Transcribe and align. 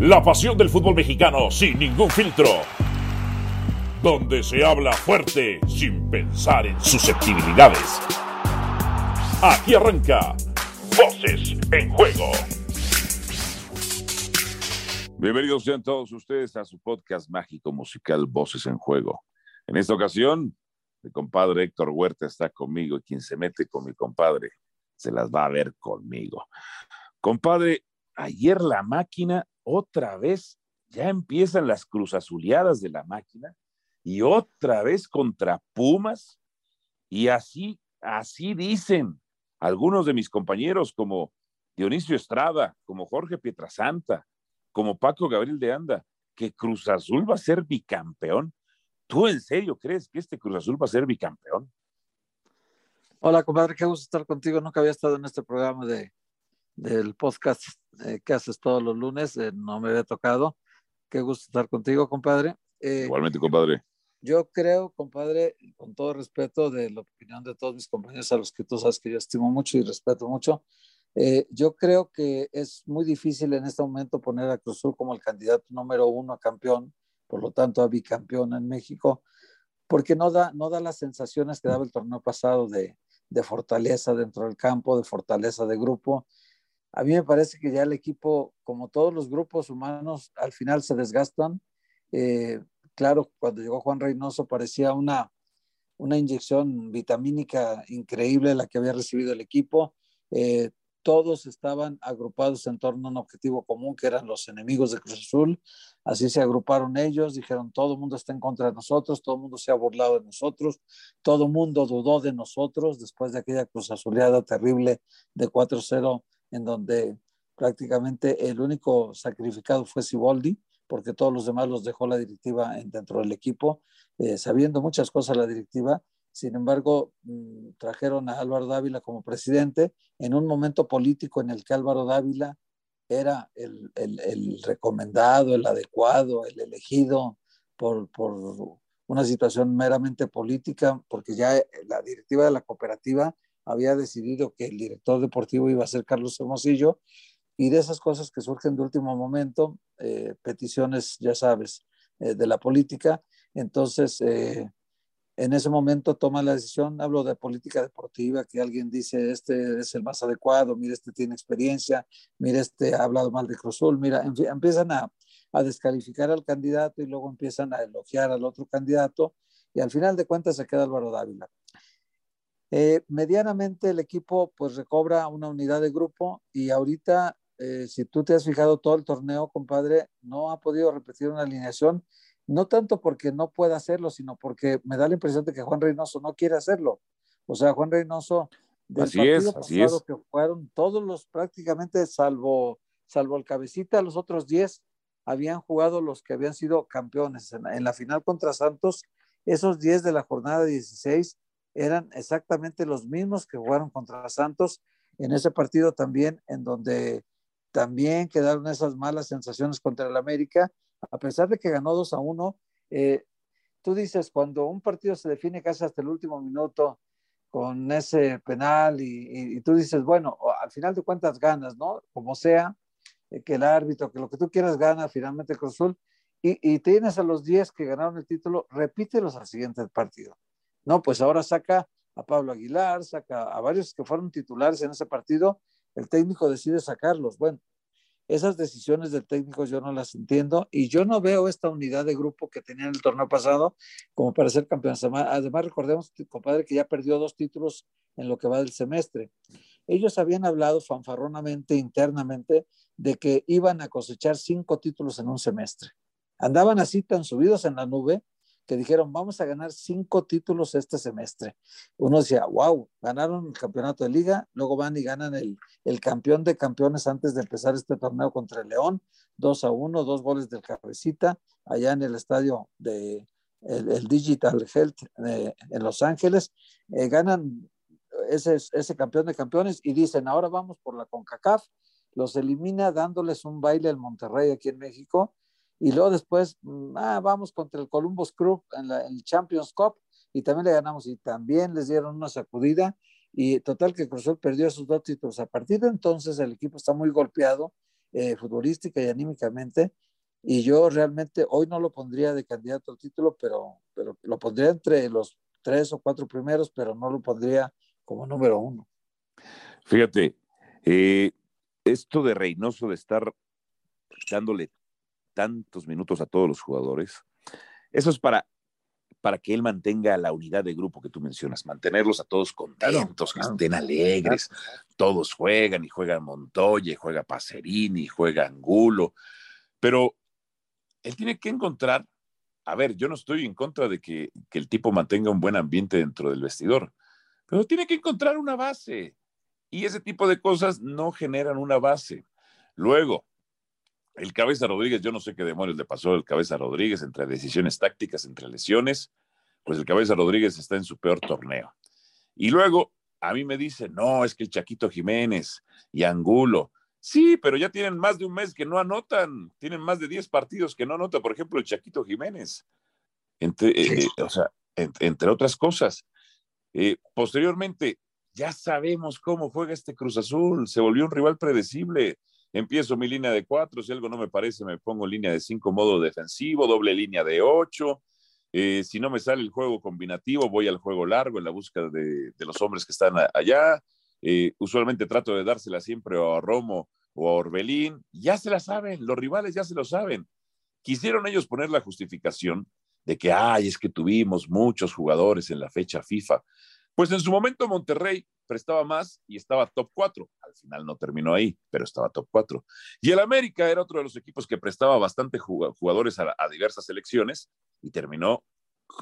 La 0.00 0.22
pasión 0.22 0.56
del 0.56 0.68
fútbol 0.68 0.94
mexicano 0.94 1.50
sin 1.50 1.76
ningún 1.76 2.08
filtro. 2.08 2.46
Donde 4.00 4.44
se 4.44 4.64
habla 4.64 4.92
fuerte 4.92 5.58
sin 5.66 6.08
pensar 6.08 6.68
en 6.68 6.80
susceptibilidades. 6.80 7.98
Aquí 9.42 9.74
arranca 9.74 10.36
Voces 10.96 11.58
en 11.72 11.90
Juego. 11.90 12.30
Bienvenidos 15.18 15.64
sean 15.64 15.82
todos 15.82 16.12
ustedes 16.12 16.54
a 16.54 16.64
su 16.64 16.78
podcast 16.78 17.28
mágico 17.28 17.72
musical 17.72 18.24
Voces 18.26 18.66
en 18.66 18.78
Juego. 18.78 19.24
En 19.66 19.76
esta 19.76 19.94
ocasión, 19.94 20.56
mi 21.02 21.10
compadre 21.10 21.64
Héctor 21.64 21.90
Huerta 21.90 22.26
está 22.26 22.50
conmigo 22.50 22.98
y 22.98 23.02
quien 23.02 23.20
se 23.20 23.36
mete 23.36 23.66
con 23.66 23.84
mi 23.84 23.94
compadre 23.94 24.50
se 24.94 25.10
las 25.10 25.28
va 25.28 25.44
a 25.44 25.48
ver 25.48 25.74
conmigo. 25.80 26.46
Compadre, 27.20 27.82
ayer 28.14 28.60
la 28.60 28.84
máquina 28.84 29.44
otra 29.68 30.16
vez, 30.16 30.58
ya 30.88 31.08
empiezan 31.08 31.66
las 31.66 31.84
cruzazuleadas 31.84 32.80
de 32.80 32.88
la 32.88 33.04
máquina 33.04 33.54
y 34.02 34.22
otra 34.22 34.82
vez 34.82 35.06
contra 35.06 35.62
Pumas 35.74 36.40
y 37.10 37.28
así, 37.28 37.78
así 38.00 38.54
dicen 38.54 39.20
algunos 39.60 40.06
de 40.06 40.14
mis 40.14 40.30
compañeros 40.30 40.92
como 40.94 41.32
Dionisio 41.76 42.16
Estrada, 42.16 42.76
como 42.84 43.06
Jorge 43.06 43.36
Pietrasanta, 43.36 44.26
como 44.72 44.96
Paco 44.96 45.28
Gabriel 45.28 45.58
de 45.58 45.72
Anda, 45.72 46.04
que 46.34 46.52
Cruz 46.52 46.88
Azul 46.88 47.28
va 47.28 47.34
a 47.34 47.38
ser 47.38 47.62
bicampeón. 47.62 48.52
¿Tú 49.06 49.26
en 49.26 49.40
serio 49.40 49.76
crees 49.76 50.08
que 50.08 50.18
este 50.18 50.38
Cruz 50.38 50.56
Azul 50.56 50.80
va 50.80 50.86
a 50.86 50.88
ser 50.88 51.04
bicampeón? 51.04 51.70
Hola, 53.20 53.42
compadre, 53.42 53.74
qué 53.74 53.84
gusto 53.84 54.04
estar 54.04 54.24
contigo. 54.24 54.60
Nunca 54.60 54.80
había 54.80 54.92
estado 54.92 55.16
en 55.16 55.24
este 55.24 55.42
programa 55.42 55.84
de, 55.84 56.12
del 56.78 57.14
podcast 57.14 57.62
eh, 58.04 58.20
que 58.24 58.32
haces 58.32 58.58
todos 58.60 58.82
los 58.82 58.96
lunes. 58.96 59.36
Eh, 59.36 59.50
no 59.52 59.80
me 59.80 59.90
había 59.90 60.04
tocado. 60.04 60.56
Qué 61.10 61.20
gusto 61.20 61.44
estar 61.46 61.68
contigo, 61.68 62.08
compadre. 62.08 62.56
Eh, 62.80 63.04
Igualmente, 63.06 63.38
compadre. 63.38 63.82
Yo 64.20 64.48
creo, 64.50 64.90
compadre, 64.90 65.56
con 65.76 65.94
todo 65.94 66.12
respeto 66.14 66.70
de 66.70 66.90
la 66.90 67.00
opinión 67.02 67.42
de 67.44 67.54
todos 67.54 67.74
mis 67.74 67.88
compañeros 67.88 68.30
a 68.32 68.36
los 68.36 68.52
que 68.52 68.64
tú 68.64 68.78
sabes 68.78 68.98
que 68.98 69.10
yo 69.10 69.18
estimo 69.18 69.50
mucho 69.50 69.78
y 69.78 69.82
respeto 69.82 70.28
mucho, 70.28 70.64
yo 71.50 71.74
creo 71.74 72.10
que 72.12 72.48
es 72.52 72.84
muy 72.86 73.04
difícil 73.04 73.52
en 73.52 73.64
este 73.64 73.82
momento 73.82 74.20
poner 74.20 74.50
a 74.50 74.58
Cruz 74.58 74.78
Azul 74.78 74.94
como 74.96 75.14
el 75.14 75.20
candidato 75.20 75.64
número 75.68 76.06
uno 76.06 76.32
a 76.32 76.38
campeón, 76.38 76.92
por 77.26 77.42
lo 77.42 77.50
tanto 77.50 77.82
a 77.82 77.88
bicampeón 77.88 78.54
en 78.54 78.68
México, 78.68 79.22
porque 79.88 80.14
no 80.14 80.30
da, 80.30 80.52
no 80.52 80.68
da 80.68 80.80
las 80.80 80.98
sensaciones 80.98 81.60
que 81.60 81.68
daba 81.68 81.84
el 81.84 81.90
torneo 81.90 82.20
pasado 82.20 82.68
de, 82.68 82.96
de 83.30 83.42
fortaleza 83.42 84.14
dentro 84.14 84.44
del 84.44 84.56
campo, 84.56 84.96
de 84.96 85.04
fortaleza 85.04 85.66
de 85.66 85.76
grupo. 85.76 86.26
A 86.92 87.04
mí 87.04 87.12
me 87.12 87.22
parece 87.22 87.58
que 87.58 87.70
ya 87.70 87.82
el 87.82 87.92
equipo, 87.92 88.54
como 88.64 88.88
todos 88.88 89.12
los 89.12 89.28
grupos 89.28 89.70
humanos, 89.70 90.32
al 90.36 90.52
final 90.52 90.82
se 90.82 90.94
desgastan. 90.94 91.60
Eh, 92.12 92.60
claro, 92.94 93.30
cuando 93.38 93.62
llegó 93.62 93.80
Juan 93.80 94.00
Reynoso 94.00 94.46
parecía 94.46 94.92
una, 94.92 95.30
una 95.98 96.16
inyección 96.16 96.90
vitamínica 96.90 97.84
increíble 97.88 98.54
la 98.54 98.66
que 98.66 98.78
había 98.78 98.92
recibido 98.92 99.32
el 99.32 99.40
equipo. 99.40 99.94
Eh, 100.30 100.70
todos 101.02 101.46
estaban 101.46 101.98
agrupados 102.02 102.66
en 102.66 102.78
torno 102.78 103.08
a 103.08 103.10
un 103.10 103.16
objetivo 103.16 103.62
común 103.62 103.96
que 103.96 104.06
eran 104.06 104.26
los 104.26 104.48
enemigos 104.48 104.90
de 104.90 104.98
Cruz 104.98 105.20
Azul. 105.20 105.60
Así 106.04 106.28
se 106.28 106.40
agruparon 106.40 106.96
ellos, 106.96 107.34
dijeron 107.34 107.72
todo 107.72 107.94
el 107.94 107.98
mundo 107.98 108.16
está 108.16 108.32
en 108.32 108.40
contra 108.40 108.66
de 108.66 108.72
nosotros, 108.72 109.22
todo 109.22 109.36
el 109.36 109.42
mundo 109.42 109.56
se 109.56 109.70
ha 109.70 109.74
burlado 109.74 110.18
de 110.18 110.26
nosotros, 110.26 110.80
todo 111.22 111.46
el 111.46 111.52
mundo 111.52 111.86
dudó 111.86 112.20
de 112.20 112.32
nosotros 112.32 112.98
después 112.98 113.32
de 113.32 113.38
aquella 113.38 113.64
Cruz 113.66 113.90
Azuleada 113.90 114.42
terrible 114.42 115.00
de 115.34 115.48
4-0 115.48 116.22
en 116.50 116.64
donde 116.64 117.18
prácticamente 117.54 118.48
el 118.48 118.60
único 118.60 119.14
sacrificado 119.14 119.84
fue 119.84 120.02
Siboldi, 120.02 120.58
porque 120.86 121.12
todos 121.12 121.32
los 121.32 121.46
demás 121.46 121.68
los 121.68 121.84
dejó 121.84 122.06
la 122.06 122.16
directiva 122.16 122.74
dentro 122.86 123.20
del 123.20 123.32
equipo, 123.32 123.82
eh, 124.18 124.38
sabiendo 124.38 124.80
muchas 124.80 125.10
cosas 125.10 125.36
la 125.36 125.46
directiva, 125.46 126.02
sin 126.32 126.54
embargo, 126.54 127.12
mm, 127.24 127.70
trajeron 127.78 128.28
a 128.28 128.38
Álvaro 128.38 128.66
Dávila 128.66 129.00
como 129.00 129.22
presidente 129.22 129.92
en 130.18 130.34
un 130.34 130.46
momento 130.46 130.86
político 130.86 131.40
en 131.40 131.50
el 131.50 131.64
que 131.64 131.74
Álvaro 131.74 132.04
Dávila 132.04 132.56
era 133.08 133.50
el, 133.54 133.90
recomendado, 134.64 135.54
el 135.54 135.66
adecuado, 135.66 136.44
el 136.46 136.60
elegido 136.60 137.38
por, 137.76 138.08
una 139.06 139.24
situación 139.24 139.74
meramente 139.74 140.26
política, 140.26 141.02
porque 141.08 141.34
ya 141.34 141.60
la 141.86 142.02
directiva 142.02 142.44
de 142.44 142.50
la 142.50 142.60
cooperativa 142.60 143.34
había 143.68 143.94
decidido 143.96 144.54
que 144.56 144.66
el 144.66 144.76
director 144.76 145.20
deportivo 145.20 145.70
iba 145.70 145.84
a 145.84 145.88
ser 145.88 146.04
Carlos 146.04 146.38
Hermosillo, 146.40 147.00
y 147.56 147.70
de 147.70 147.78
esas 147.78 147.98
cosas 147.98 148.30
que 148.30 148.40
surgen 148.40 148.76
de 148.76 148.82
último 148.82 149.16
momento, 149.16 149.78
eh, 149.98 150.34
peticiones, 150.42 151.16
ya 151.18 151.34
sabes, 151.34 151.84
eh, 152.20 152.34
de 152.34 152.46
la 152.46 152.58
política, 152.58 153.20
entonces 153.52 154.20
eh, 154.20 154.70
en 155.36 155.52
ese 155.52 155.68
momento 155.68 156.16
toma 156.16 156.42
la 156.42 156.54
decisión, 156.54 157.00
hablo 157.00 157.24
de 157.24 157.34
política 157.34 157.82
deportiva, 157.82 158.44
que 158.44 158.60
alguien 158.60 158.90
dice, 158.90 159.32
este 159.32 159.80
es 159.80 159.94
el 159.96 160.04
más 160.04 160.22
adecuado, 160.22 160.76
mire, 160.76 160.94
este 160.94 161.12
tiene 161.12 161.34
experiencia, 161.34 162.06
mire, 162.38 162.60
este 162.60 162.94
ha 162.94 163.02
hablado 163.04 163.30
mal 163.30 163.46
de 163.46 163.56
Cruzul, 163.56 163.98
mira, 163.98 164.22
empiezan 164.24 164.92
a, 164.92 165.10
descalificar 165.64 166.30
al 166.30 166.44
candidato 166.44 167.02
y 167.02 167.06
luego 167.06 167.30
empiezan 167.30 167.72
a 167.72 167.82
elogiar 167.82 168.30
al 168.30 168.44
otro 168.44 168.66
candidato 168.66 169.34
y 169.74 169.80
al 169.80 169.90
final 169.90 170.14
de 170.14 170.26
cuentas 170.26 170.56
se 170.56 170.66
queda 170.66 170.84
Álvaro 170.84 171.10
Dávila. 171.10 171.48
Eh, 172.70 173.02
medianamente 173.08 173.90
el 173.90 173.98
equipo 173.98 174.52
pues 174.56 174.76
recobra 174.76 175.26
una 175.28 175.48
unidad 175.48 175.80
de 175.80 175.90
grupo 175.90 176.42
y 176.52 176.70
ahorita, 176.70 177.36
eh, 177.58 177.86
si 177.88 178.04
tú 178.04 178.24
te 178.24 178.34
has 178.34 178.44
fijado 178.44 178.78
todo 178.78 178.94
el 178.94 179.04
torneo, 179.04 179.48
compadre, 179.48 180.08
no 180.20 180.50
ha 180.50 180.60
podido 180.60 180.90
repetir 180.92 181.28
una 181.28 181.42
alineación 181.42 182.04
no 182.48 182.66
tanto 182.66 183.00
porque 183.00 183.30
no 183.30 183.50
pueda 183.50 183.76
hacerlo, 183.76 184.10
sino 184.10 184.34
porque 184.36 184.80
me 184.82 184.96
da 184.96 185.06
la 185.06 185.14
impresión 185.14 185.44
de 185.44 185.52
que 185.52 185.62
Juan 185.62 185.80
Reynoso 185.80 186.18
no 186.20 186.34
quiere 186.34 186.56
hacerlo. 186.56 187.00
O 187.46 187.54
sea, 187.54 187.74
Juan 187.74 187.90
Reynoso, 187.90 188.48
del 188.88 189.04
así 189.04 189.18
partido 189.18 189.52
pasado 189.52 190.00
que 190.00 190.16
fueron 190.30 190.70
todos 190.74 191.02
los 191.02 191.26
prácticamente, 191.26 192.06
salvo, 192.06 192.80
salvo 193.06 193.36
el 193.36 193.44
cabecita, 193.44 194.00
los 194.00 194.16
otros 194.16 194.46
10 194.46 194.82
habían 195.26 195.60
jugado 195.60 196.00
los 196.00 196.22
que 196.22 196.32
habían 196.32 196.54
sido 196.54 196.86
campeones. 196.88 197.52
En, 197.52 197.84
la 197.84 197.92
final 197.92 198.24
contra 198.24 198.54
Santos, 198.54 199.02
esos 199.44 199.78
10 199.78 200.02
de 200.02 200.12
la 200.12 200.22
jornada 200.22 200.64
16 200.64 201.36
eran 201.84 202.10
exactamente 202.12 202.86
los 202.86 203.06
mismos 203.06 203.46
que 203.46 203.58
jugaron 203.58 203.90
contra 203.90 204.28
Santos 204.28 204.82
en 205.18 205.32
ese 205.32 205.50
partido 205.50 205.92
también, 205.92 206.42
en 206.46 206.64
donde 206.64 207.24
también 207.72 208.28
quedaron 208.28 208.66
esas 208.66 208.96
malas 208.96 209.28
sensaciones 209.28 209.80
contra 209.80 210.06
el 210.08 210.16
América 210.16 210.70
a 211.10 211.18
pesar 211.18 211.48
de 211.48 211.58
que 211.58 211.70
ganó 211.70 211.94
2 211.94 212.12
a 212.12 212.18
1, 212.18 212.58
eh, 212.90 213.24
tú 213.82 213.94
dices, 213.94 214.30
cuando 214.30 214.66
un 214.66 214.80
partido 214.80 215.14
se 215.14 215.28
define 215.28 215.62
casi 215.62 215.84
hasta 215.84 216.02
el 216.02 216.08
último 216.08 216.40
minuto 216.40 216.98
con 217.50 217.90
ese 217.92 218.38
penal 218.40 219.00
y, 219.00 219.60
tú 219.62 219.74
dices, 219.74 220.02
bueno, 220.02 220.36
al 220.60 220.70
final 220.70 220.94
de 220.94 221.02
cuentas 221.02 221.38
ganas, 221.38 221.76
¿no? 221.76 222.02
Como 222.12 222.34
sea, 222.34 222.76
eh, 223.30 223.42
que 223.42 223.54
el 223.54 223.62
árbitro, 223.62 224.10
que 224.12 224.18
lo 224.18 224.28
que 224.28 224.36
tú 224.36 224.50
quieras 224.50 224.76
gana 224.76 225.08
finalmente 225.08 225.56
con 225.56 225.70
Azul, 225.70 225.96
y, 226.42 226.58
y, 226.62 226.78
tienes 226.80 227.18
a 227.18 227.24
los 227.24 227.42
10 227.42 227.72
que 227.72 227.84
ganaron 227.84 228.16
el 228.16 228.26
título, 228.26 228.66
repítelos 228.70 229.34
al 229.34 229.46
siguiente 229.46 229.88
partido. 229.88 230.36
No, 230.84 231.02
pues 231.02 231.20
ahora 231.20 231.42
saca 231.42 231.88
a 232.14 232.22
Pablo 232.24 232.52
Aguilar, 232.52 233.04
saca 233.04 233.42
a 233.44 233.60
varios 233.60 233.94
que 233.94 234.04
fueron 234.04 234.30
titulares 234.30 234.82
en 234.82 234.90
ese 234.90 235.06
partido, 235.06 235.60
el 235.94 236.08
técnico 236.08 236.48
decide 236.50 236.80
sacarlos. 236.80 237.38
Bueno, 237.38 237.60
esas 238.28 238.58
decisiones 238.58 239.10
del 239.10 239.26
técnico 239.26 239.64
yo 239.64 239.80
no 239.80 239.90
las 239.90 240.14
entiendo 240.14 240.68
y 240.70 240.88
yo 240.88 241.06
no 241.06 241.20
veo 241.20 241.48
esta 241.48 241.70
unidad 241.70 242.04
de 242.04 242.14
grupo 242.14 242.50
que 242.50 242.60
tenía 242.60 242.84
en 242.84 242.94
el 242.94 243.00
torneo 243.00 243.26
pasado 243.26 243.74
como 244.14 244.34
para 244.34 244.50
ser 244.50 244.68
campeón. 244.68 244.94
Además, 245.14 245.64
recordemos, 245.64 246.12
compadre, 246.28 246.64
que 246.66 246.74
ya 246.74 246.84
perdió 246.84 247.18
dos 247.18 247.36
títulos 247.36 247.86
en 248.16 248.28
lo 248.28 248.36
que 248.36 248.46
va 248.46 248.58
del 248.58 248.70
semestre. 248.70 249.30
Ellos 249.86 250.18
habían 250.18 250.44
hablado 250.44 250.82
fanfarronamente, 250.82 251.76
internamente, 251.76 252.66
de 252.98 253.14
que 253.14 253.44
iban 253.46 253.80
a 253.80 253.88
cosechar 253.88 254.36
cinco 254.36 254.78
títulos 254.78 255.18
en 255.18 255.28
un 255.28 255.38
semestre. 255.38 255.90
Andaban 256.38 256.78
así 256.78 257.02
tan 257.02 257.24
subidos 257.24 257.64
en 257.64 257.76
la 257.76 257.86
nube 257.86 258.22
que 258.68 258.76
dijeron, 258.76 259.10
vamos 259.14 259.40
a 259.40 259.46
ganar 259.46 259.72
cinco 259.72 260.24
títulos 260.24 260.74
este 260.74 260.98
semestre. 260.98 261.56
Uno 261.96 262.18
decía, 262.18 262.44
wow, 262.44 262.86
ganaron 263.00 263.46
el 263.46 263.52
campeonato 263.54 264.04
de 264.04 264.10
liga, 264.10 264.46
luego 264.52 264.76
van 264.76 264.94
y 264.98 265.02
ganan 265.02 265.34
el, 265.34 265.56
el 265.84 266.00
campeón 266.00 266.44
de 266.44 266.54
campeones 266.54 267.06
antes 267.06 267.34
de 267.34 267.40
empezar 267.40 267.74
este 267.74 267.96
torneo 267.96 268.30
contra 268.30 268.60
el 268.60 268.68
León, 268.68 269.00
2 269.38 269.64
a 269.64 269.70
1, 269.70 270.04
dos 270.04 270.22
goles 270.22 270.50
del 270.50 270.60
Cabecita, 270.60 271.40
allá 271.64 271.92
en 271.92 272.02
el 272.02 272.14
estadio 272.14 272.68
de 272.76 273.26
el, 273.62 274.06
Digital 274.06 274.66
Health 274.72 274.98
eh, 275.26 275.54
en 275.70 275.82
Los 275.82 276.02
Ángeles, 276.02 276.52
eh, 276.92 277.08
ganan 277.08 277.70
ese, 278.28 278.56
ese 278.56 278.96
campeón 278.96 279.24
de 279.24 279.34
campeones 279.34 279.80
y 279.82 279.94
dicen, 279.94 280.28
ahora 280.28 280.48
vamos 280.48 280.76
por 280.82 280.94
la 280.94 281.06
CONCACAF, 281.06 281.64
los 282.12 282.36
elimina 282.36 282.92
dándoles 282.92 283.46
un 283.46 283.62
baile 283.62 283.88
al 283.88 283.96
Monterrey 283.96 284.50
aquí 284.50 284.68
en 284.68 284.76
México 284.76 285.34
y 285.80 285.92
luego 285.92 286.10
después, 286.10 286.56
mm, 286.62 286.96
ah, 286.96 287.20
vamos 287.20 287.52
contra 287.52 287.80
el 287.80 287.88
Columbus 287.88 288.32
Crew 288.32 288.62
en, 288.72 288.88
la, 288.88 289.06
el 289.06 289.22
Champions 289.22 289.72
Cup 289.72 289.94
y 290.32 290.42
también 290.42 290.66
le 290.66 290.72
ganamos 290.72 291.06
y 291.06 291.16
también 291.16 291.74
les 291.74 291.88
dieron 291.88 292.16
una 292.16 292.28
sacudida 292.28 292.96
y 293.32 293.60
total 293.60 293.94
que 293.94 294.08
Cruzul 294.08 294.38
perdió 294.38 294.66
esos 294.66 294.86
dos 294.86 295.02
títulos. 295.02 295.38
A 295.38 295.46
partir 295.46 295.80
de 295.80 295.88
entonces 295.88 296.38
el 296.38 296.52
equipo 296.52 296.76
está 296.76 296.92
muy 296.92 297.10
golpeado 297.10 297.72
eh, 298.12 298.36
futbolística 298.36 299.00
y 299.02 299.08
anímicamente. 299.08 299.92
Y 300.42 300.62
yo 300.62 300.88
realmente 300.88 301.44
hoy 301.48 301.66
no 301.66 301.78
lo 301.78 301.90
pondría 301.90 302.32
de 302.32 302.44
candidato 302.44 302.92
al 302.92 302.98
título, 302.98 303.36
pero, 303.40 303.80
pero 303.94 304.16
lo 304.22 304.38
pondría 304.38 304.70
entre 304.70 305.08
los 305.10 305.36
tres 305.62 305.92
o 305.92 305.98
cuatro 305.98 306.26
primeros, 306.26 306.70
pero 306.70 306.94
no 306.94 307.10
lo 307.10 307.20
pondría 307.20 307.72
como 308.04 308.26
número 308.26 308.58
uno. 308.58 308.88
Fíjate, 309.84 310.36
eh, 310.84 311.32
esto 311.84 312.22
de 312.22 312.34
Reynoso 312.34 312.88
de 312.88 312.94
estar 312.94 313.34
dándole 314.30 314.70
tantos 315.38 315.86
minutos 315.86 316.20
a 316.20 316.26
todos 316.26 316.48
los 316.48 316.60
jugadores, 316.60 317.22
eso 317.92 318.10
es 318.10 318.18
para, 318.18 318.44
para 319.20 319.38
que 319.38 319.54
él 319.54 319.62
mantenga 319.62 320.16
la 320.16 320.32
unidad 320.32 320.64
de 320.64 320.74
grupo 320.74 321.00
que 321.00 321.10
tú 321.10 321.20
mencionas, 321.20 321.64
mantenerlos 321.64 322.18
a 322.18 322.24
todos 322.24 322.52
contentos, 322.52 323.32
que 323.32 323.38
estén 323.38 323.72
alegres, 323.72 324.50
todos 324.96 325.32
juegan 325.32 325.84
y 325.84 325.88
juegan 325.88 326.24
Montoya, 326.24 326.90
y 326.90 326.96
juega 326.96 327.22
Pacerini, 327.22 328.02
y 328.02 328.06
juega 328.08 328.48
Angulo, 328.48 329.14
pero 329.78 330.16
él 331.04 331.14
tiene 331.14 331.38
que 331.38 331.50
encontrar, 331.50 332.04
a 332.64 332.74
ver, 332.74 332.96
yo 332.96 333.06
no 333.06 333.14
estoy 333.14 333.46
en 333.46 333.54
contra 333.54 333.86
de 333.86 334.00
que, 334.00 334.32
que 334.50 334.58
el 334.58 334.68
tipo 334.68 334.90
mantenga 334.90 335.30
un 335.30 335.38
buen 335.38 335.54
ambiente 335.54 335.98
dentro 335.98 336.30
del 336.30 336.42
vestidor, 336.42 336.92
pero 337.46 337.62
tiene 337.62 337.86
que 337.86 337.94
encontrar 337.94 338.36
una 338.36 338.56
base. 338.56 339.14
Y 339.70 339.84
ese 339.84 340.00
tipo 340.00 340.26
de 340.26 340.40
cosas 340.40 340.80
no 340.80 341.12
generan 341.12 341.58
una 341.58 341.78
base. 341.78 342.24
Luego, 342.74 343.24
el 344.18 344.32
Cabeza 344.32 344.66
Rodríguez, 344.66 345.00
yo 345.00 345.12
no 345.12 345.20
sé 345.20 345.34
qué 345.34 345.44
demonios 345.44 345.76
le 345.76 345.84
pasó 345.84 346.12
al 346.12 346.24
Cabeza 346.24 346.56
Rodríguez 346.56 347.02
entre 347.02 347.26
decisiones 347.26 347.78
tácticas, 347.78 348.24
entre 348.24 348.48
lesiones, 348.48 349.12
pues 349.64 349.78
el 349.78 349.84
Cabeza 349.84 350.14
Rodríguez 350.14 350.58
está 350.58 350.76
en 350.76 350.84
su 350.84 350.96
peor 350.96 351.20
torneo. 351.20 351.74
Y 352.34 352.50
luego 352.50 352.92
a 353.20 353.32
mí 353.32 353.44
me 353.44 353.56
dice, 353.56 353.88
no, 353.88 354.24
es 354.24 354.34
que 354.34 354.44
el 354.44 354.50
Chaquito 354.50 354.88
Jiménez 354.88 355.62
y 355.92 356.04
Angulo, 356.04 356.72
sí, 357.00 357.36
pero 357.36 357.56
ya 357.56 357.70
tienen 357.70 357.98
más 357.98 358.18
de 358.18 358.24
un 358.24 358.34
mes 358.34 358.54
que 358.54 358.64
no 358.64 358.78
anotan, 358.78 359.52
tienen 359.58 359.80
más 359.80 359.98
de 359.98 360.08
10 360.08 360.28
partidos 360.28 360.74
que 360.74 360.86
no 360.86 360.94
anotan, 360.94 361.22
por 361.22 361.32
ejemplo, 361.32 361.58
el 361.58 361.64
Chaquito 361.64 362.04
Jiménez, 362.04 362.66
entre, 363.40 363.70
eh, 363.70 364.06
eh, 364.16 364.22
o 364.22 364.30
sea, 364.30 364.50
entre 364.76 365.30
otras 365.30 365.56
cosas. 365.56 366.04
Eh, 366.72 366.96
posteriormente, 367.14 367.98
ya 368.34 368.52
sabemos 368.52 369.18
cómo 369.18 369.50
juega 369.50 369.72
este 369.72 369.94
Cruz 369.94 370.16
Azul, 370.16 370.68
se 370.68 370.80
volvió 370.80 371.04
un 371.04 371.10
rival 371.10 371.38
predecible 371.38 372.18
empiezo 372.52 372.96
mi 372.96 373.08
línea 373.08 373.30
de 373.30 373.44
cuatro, 373.44 373.82
si 373.82 373.92
algo 373.92 374.08
no 374.08 374.18
me 374.18 374.28
parece, 374.28 374.64
me 374.64 374.78
pongo 374.78 375.06
línea 375.06 375.32
de 375.32 375.40
cinco 375.40 375.72
modo 375.72 376.00
defensivo, 376.00 376.66
doble 376.66 376.94
línea 376.94 377.24
de 377.24 377.40
ocho. 377.40 378.02
Eh, 378.52 378.82
si 378.84 378.98
no 378.98 379.10
me 379.10 379.18
sale 379.18 379.42
el 379.42 379.50
juego 379.50 379.80
combinativo, 379.80 380.48
voy 380.48 380.68
al 380.68 380.78
juego 380.78 381.04
largo 381.04 381.38
en 381.38 381.44
la 381.44 381.50
búsqueda 381.50 381.90
de, 381.90 382.32
los 382.38 382.60
hombres 382.62 382.84
que 382.84 382.92
están 382.92 383.14
allá. 383.34 383.82
Eh, 384.22 384.52
usualmente 384.58 385.06
trato 385.06 385.36
de 385.36 385.44
dársela 385.44 385.80
siempre 385.80 386.16
a 386.18 386.40
Romo 386.40 386.88
o 387.14 387.28
a 387.28 387.34
Orbelín. 387.34 388.02
Ya 388.12 388.38
se 388.38 388.50
la 388.50 388.60
saben, 388.60 389.04
los 389.04 389.16
rivales 389.16 389.54
ya 389.54 389.64
se 389.64 389.74
lo 389.74 389.84
saben. 389.84 390.26
Quisieron 390.82 391.26
ellos 391.26 391.46
poner 391.46 391.70
la 391.70 391.80
justificación 391.80 392.66
de 393.04 393.18
que, 393.18 393.32
ay, 393.32 393.68
es 393.68 393.78
que 393.78 393.88
tuvimos 393.88 394.48
muchos 394.48 394.94
jugadores 394.94 395.50
en 395.50 395.60
la 395.60 395.70
fecha 395.70 396.02
FIFA. 396.02 396.42
Pues 396.94 397.10
en 397.12 397.20
su 397.20 397.30
momento 397.30 397.68
Monterrey 397.68 398.26
prestaba 398.48 398.82
más 398.82 399.20
y 399.28 399.36
estaba 399.36 399.66
top 399.66 399.90
4. 399.94 400.28
Al 400.40 400.54
final 400.54 400.84
no 400.84 400.96
terminó 400.96 401.34
ahí, 401.34 401.56
pero 401.70 401.84
estaba 401.84 402.08
top 402.08 402.26
4. 402.30 402.64
Y 403.00 403.12
el 403.12 403.20
América 403.20 403.70
era 403.70 403.82
otro 403.82 403.98
de 403.98 404.04
los 404.04 404.16
equipos 404.16 404.46
que 404.46 404.58
prestaba 404.58 404.98
bastante 404.98 405.38
jugadores 405.38 406.18
a, 406.18 406.34
diversas 406.50 406.86
selecciones 406.86 407.50
y 407.80 407.90
terminó 407.90 408.42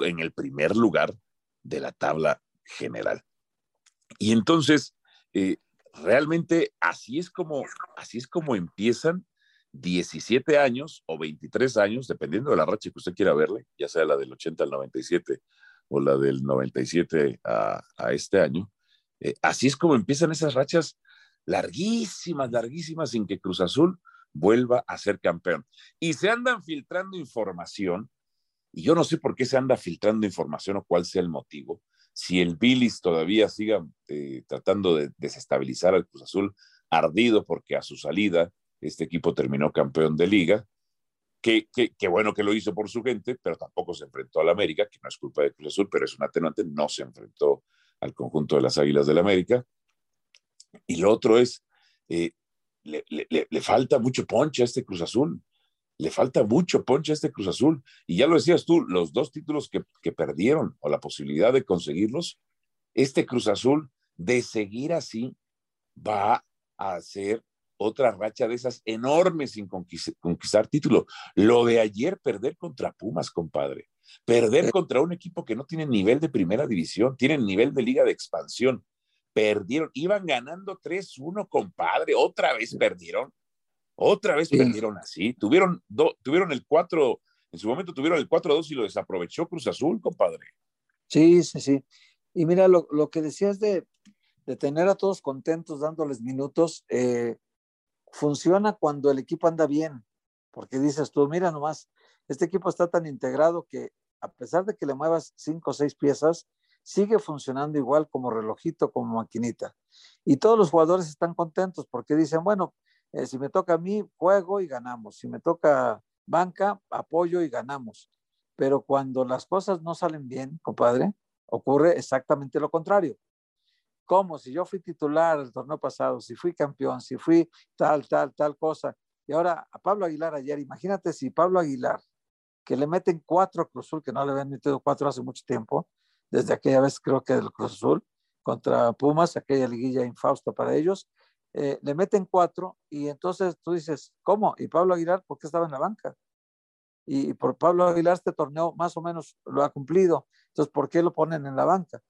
en 0.01 0.19
el 0.19 0.31
primer 0.33 0.75
lugar 0.75 1.17
de 1.63 1.79
la 1.79 1.91
tabla 1.91 2.41
general. 2.63 3.23
Y 4.19 4.31
entonces, 4.33 4.95
eh, 5.33 5.57
realmente 5.93 6.73
así 6.79 7.17
es 7.17 7.29
como, 7.29 7.63
así 7.95 8.17
es 8.17 8.27
como 8.27 8.55
empiezan 8.55 9.25
17 9.71 10.57
años 10.57 11.03
o 11.05 11.17
23 11.17 11.77
años, 11.77 12.07
dependiendo 12.07 12.51
de 12.51 12.57
la 12.57 12.65
racha 12.65 12.89
que 12.89 12.99
usted 12.99 13.13
quiera 13.13 13.33
verle, 13.33 13.65
ya 13.77 13.87
sea 13.87 14.05
la 14.05 14.17
del 14.17 14.31
80 14.33 14.63
al 14.63 14.69
97 14.69 15.41
o 15.89 15.99
la 15.99 16.17
del 16.17 16.43
97 16.43 17.39
a, 17.43 17.81
a 17.97 18.13
este 18.13 18.39
año. 18.39 18.69
Eh, 19.19 19.33
así 19.41 19.67
es 19.67 19.75
como 19.75 19.95
empiezan 19.95 20.31
esas 20.31 20.53
rachas 20.53 20.97
larguísimas, 21.45 22.51
larguísimas, 22.51 23.11
sin 23.11 23.25
que 23.25 23.39
Cruz 23.39 23.61
Azul 23.61 23.99
vuelva 24.33 24.83
a 24.87 24.97
ser 24.97 25.19
campeón. 25.19 25.65
Y 25.99 26.13
se 26.13 26.29
andan 26.29 26.63
filtrando 26.63 27.17
información, 27.17 28.09
y 28.71 28.83
yo 28.83 28.95
no 28.95 29.03
sé 29.03 29.17
por 29.17 29.35
qué 29.35 29.45
se 29.45 29.57
anda 29.57 29.77
filtrando 29.77 30.27
información 30.27 30.77
o 30.77 30.83
cuál 30.83 31.05
sea 31.05 31.21
el 31.21 31.29
motivo. 31.29 31.81
Si 32.13 32.41
el 32.41 32.55
Billis 32.55 33.01
todavía 33.01 33.49
siga 33.49 33.85
eh, 34.07 34.43
tratando 34.47 34.95
de 34.95 35.11
desestabilizar 35.17 35.95
al 35.95 36.07
Cruz 36.07 36.23
Azul, 36.23 36.53
ardido 36.89 37.45
porque 37.45 37.75
a 37.75 37.81
su 37.81 37.95
salida 37.95 38.51
este 38.81 39.05
equipo 39.05 39.33
terminó 39.33 39.71
campeón 39.71 40.15
de 40.15 40.27
liga, 40.27 40.67
Qué, 41.41 42.07
bueno 42.09 42.33
que 42.33 42.43
lo 42.43 42.53
hizo 42.53 42.73
por 42.73 42.89
su 42.89 43.01
gente, 43.03 43.37
pero 43.41 43.55
tampoco 43.55 43.93
se 43.93 44.05
enfrentó 44.05 44.41
al 44.41 44.49
América, 44.49 44.87
que 44.91 44.99
no 45.01 45.07
es 45.07 45.17
culpa 45.17 45.43
de 45.43 45.53
Cruz 45.53 45.73
Azul, 45.73 45.87
pero 45.89 46.03
es 46.03 46.17
un 46.17 46.25
atenuante, 46.25 46.65
no 46.65 46.89
se 46.89 47.03
enfrentó 47.03 47.63
al 47.99 48.13
conjunto 48.13 48.55
de 48.55 48.61
las 48.61 48.77
Águilas 48.77 49.07
del 49.07 49.17
América. 49.17 49.65
Y 50.85 50.97
lo 50.97 51.11
otro 51.11 51.37
es, 51.37 51.63
eh, 52.09 52.31
le, 52.83 53.61
falta 53.61 53.99
mucho 53.99 54.25
ponche 54.25 54.61
a 54.61 54.65
este 54.65 54.85
Cruz 54.85 55.01
Azul, 55.01 55.41
le 55.97 56.11
falta 56.11 56.43
mucho 56.43 56.83
ponche 56.83 57.11
a 57.11 57.15
este 57.15 57.31
Cruz 57.31 57.47
Azul. 57.47 57.83
Y 58.05 58.17
ya 58.17 58.27
lo 58.27 58.35
decías 58.35 58.65
tú, 58.65 58.81
los 58.81 59.13
dos 59.13 59.31
títulos 59.31 59.69
que, 59.69 59.83
que 60.01 60.11
perdieron 60.11 60.77
o 60.79 60.89
la 60.89 60.99
posibilidad 60.99 61.51
de 61.51 61.63
conseguirlos, 61.63 62.39
este 62.93 63.25
Cruz 63.25 63.47
Azul, 63.47 63.89
de 64.15 64.41
seguir 64.41 64.93
así, 64.93 65.35
va 65.95 66.45
a 66.77 67.01
ser 67.01 67.43
otra 67.77 68.11
racha 68.11 68.47
de 68.47 68.55
esas 68.55 68.81
enormes 68.85 69.51
sin 69.51 69.67
conquistar, 69.67 70.67
título. 70.67 71.05
Lo 71.35 71.65
de 71.65 71.79
ayer, 71.79 72.19
perder 72.19 72.57
contra 72.57 72.91
Pumas, 72.91 73.31
compadre. 73.31 73.89
Perder 74.25 74.71
contra 74.71 75.01
un 75.01 75.13
equipo 75.13 75.45
que 75.45 75.55
no 75.55 75.65
tiene 75.65 75.85
nivel 75.85 76.19
de 76.19 76.29
primera 76.29 76.67
división, 76.67 77.15
tienen 77.17 77.45
nivel 77.45 77.73
de 77.73 77.83
liga 77.83 78.03
de 78.03 78.11
expansión. 78.11 78.83
Perdieron, 79.33 79.91
iban 79.93 80.25
ganando 80.25 80.79
3-1, 80.79 81.47
compadre. 81.47 82.13
Otra 82.15 82.53
vez 82.53 82.75
perdieron. 82.75 83.31
Otra 83.95 84.35
vez 84.35 84.49
perdieron 84.49 84.97
así. 84.97 85.33
Tuvieron, 85.33 85.83
tuvieron 86.21 86.51
el 86.51 86.65
4, 86.65 87.21
en 87.51 87.59
su 87.59 87.67
momento 87.67 87.93
tuvieron 87.93 88.19
el 88.19 88.29
4-2 88.29 88.71
y 88.71 88.75
lo 88.75 88.83
desaprovechó 88.83 89.47
Cruz 89.47 89.67
Azul, 89.67 89.99
compadre. 90.01 90.47
Sí, 91.07 91.43
sí, 91.43 91.59
sí. 91.59 91.83
Y 92.33 92.45
mira, 92.45 92.67
lo, 92.67 92.87
lo 92.91 93.09
que 93.09 93.21
decías 93.21 93.59
de, 93.59 93.85
de, 94.45 94.55
tener 94.55 94.87
a 94.87 94.95
todos 94.95 95.21
contentos 95.21 95.79
dándoles 95.79 96.21
minutos, 96.21 96.85
eh, 96.89 97.37
funciona 98.11 98.73
cuando 98.73 99.11
el 99.11 99.19
equipo 99.19 99.47
anda 99.47 99.67
bien, 99.67 100.05
porque 100.51 100.79
dices 100.79 101.11
tú, 101.11 101.27
mira 101.27 101.51
nomás, 101.51 101.89
este 102.27 102.45
equipo 102.45 102.69
está 102.69 102.87
tan 102.87 103.05
integrado 103.05 103.65
que 103.69 103.91
a 104.21 104.27
pesar 104.27 104.65
de 104.65 104.75
que 104.75 104.85
le 104.85 104.95
muevas 104.95 105.33
cinco 105.35 105.71
o 105.71 105.73
seis 105.73 105.95
piezas, 105.95 106.47
sigue 106.83 107.19
funcionando 107.19 107.77
igual 107.77 108.07
como 108.09 108.31
relojito, 108.31 108.91
como 108.91 109.17
maquinita. 109.17 109.75
Y 110.23 110.37
todos 110.37 110.57
los 110.57 110.71
jugadores 110.71 111.07
están 111.07 111.33
contentos 111.33 111.85
porque 111.89 112.15
dicen, 112.15 112.43
bueno, 112.43 112.73
eh, 113.11 113.25
si 113.25 113.37
me 113.37 113.49
toca 113.49 113.73
a 113.73 113.77
mí, 113.77 114.03
juego 114.15 114.61
y 114.61 114.67
ganamos. 114.67 115.17
Si 115.17 115.27
me 115.27 115.39
toca 115.39 116.01
banca, 116.25 116.81
apoyo 116.89 117.41
y 117.41 117.49
ganamos. 117.49 118.09
Pero 118.55 118.81
cuando 118.81 119.25
las 119.25 119.45
cosas 119.45 119.81
no 119.81 119.95
salen 119.95 120.27
bien, 120.27 120.59
compadre, 120.61 121.13
ocurre 121.45 121.97
exactamente 121.97 122.59
lo 122.59 122.69
contrario. 122.69 123.17
¿Cómo? 124.07 124.39
Si 124.39 124.53
yo 124.53 124.65
fui 124.65 124.79
titular 124.79 125.37
el 125.39 125.51
torneo 125.51 125.77
pasado, 125.77 126.21
si 126.21 126.33
fui 126.33 126.53
campeón, 126.53 127.01
si 127.01 127.17
fui 127.17 127.47
tal, 127.75 128.07
tal, 128.07 128.33
tal 128.33 128.57
cosa. 128.57 128.95
Y 129.27 129.33
ahora 129.33 129.67
a 129.69 129.79
Pablo 129.79 130.05
Aguilar 130.05 130.33
ayer, 130.33 130.57
imagínate 130.59 131.11
si 131.11 131.29
Pablo 131.29 131.59
Aguilar, 131.59 132.01
que 132.63 132.77
le 132.77 132.87
meten 132.87 133.21
cuatro 133.25 133.63
a 133.63 133.69
Cruz 133.69 133.85
Azul, 133.85 134.01
que 134.01 134.13
no 134.13 134.25
le 134.25 134.31
habían 134.31 134.49
metido 134.49 134.79
cuatro 134.79 135.09
hace 135.09 135.21
mucho 135.21 135.43
tiempo, 135.45 135.89
desde 136.31 136.53
aquella 136.53 136.79
vez 136.79 136.99
creo 137.01 137.21
que 137.21 137.33
del 137.33 137.51
Cruz 137.51 137.73
Azul, 137.73 138.01
contra 138.43 138.93
Pumas, 138.93 139.35
aquella 139.35 139.67
liguilla 139.67 140.05
infausta 140.05 140.53
para 140.53 140.73
ellos, 140.73 141.09
eh, 141.53 141.77
le 141.81 141.93
meten 141.93 142.25
cuatro 142.25 142.77
y 142.89 143.09
entonces 143.09 143.57
tú 143.61 143.73
dices, 143.73 144.13
¿cómo? 144.23 144.55
¿Y 144.57 144.69
Pablo 144.69 144.93
Aguilar 144.93 145.21
por 145.27 145.37
qué 145.37 145.47
estaba 145.47 145.65
en 145.65 145.71
la 145.71 145.79
banca? 145.79 146.15
Y 147.05 147.33
por 147.33 147.57
Pablo 147.57 147.87
Aguilar 147.87 148.13
este 148.13 148.31
torneo 148.31 148.73
más 148.77 148.95
o 148.95 149.01
menos 149.01 149.37
lo 149.45 149.63
ha 149.63 149.69
cumplido, 149.69 150.27
entonces 150.47 150.71
¿por 150.71 150.87
qué 150.87 151.03
lo 151.03 151.11
ponen 151.11 151.45
en 151.45 151.57
la 151.57 151.65
banca? 151.65 152.01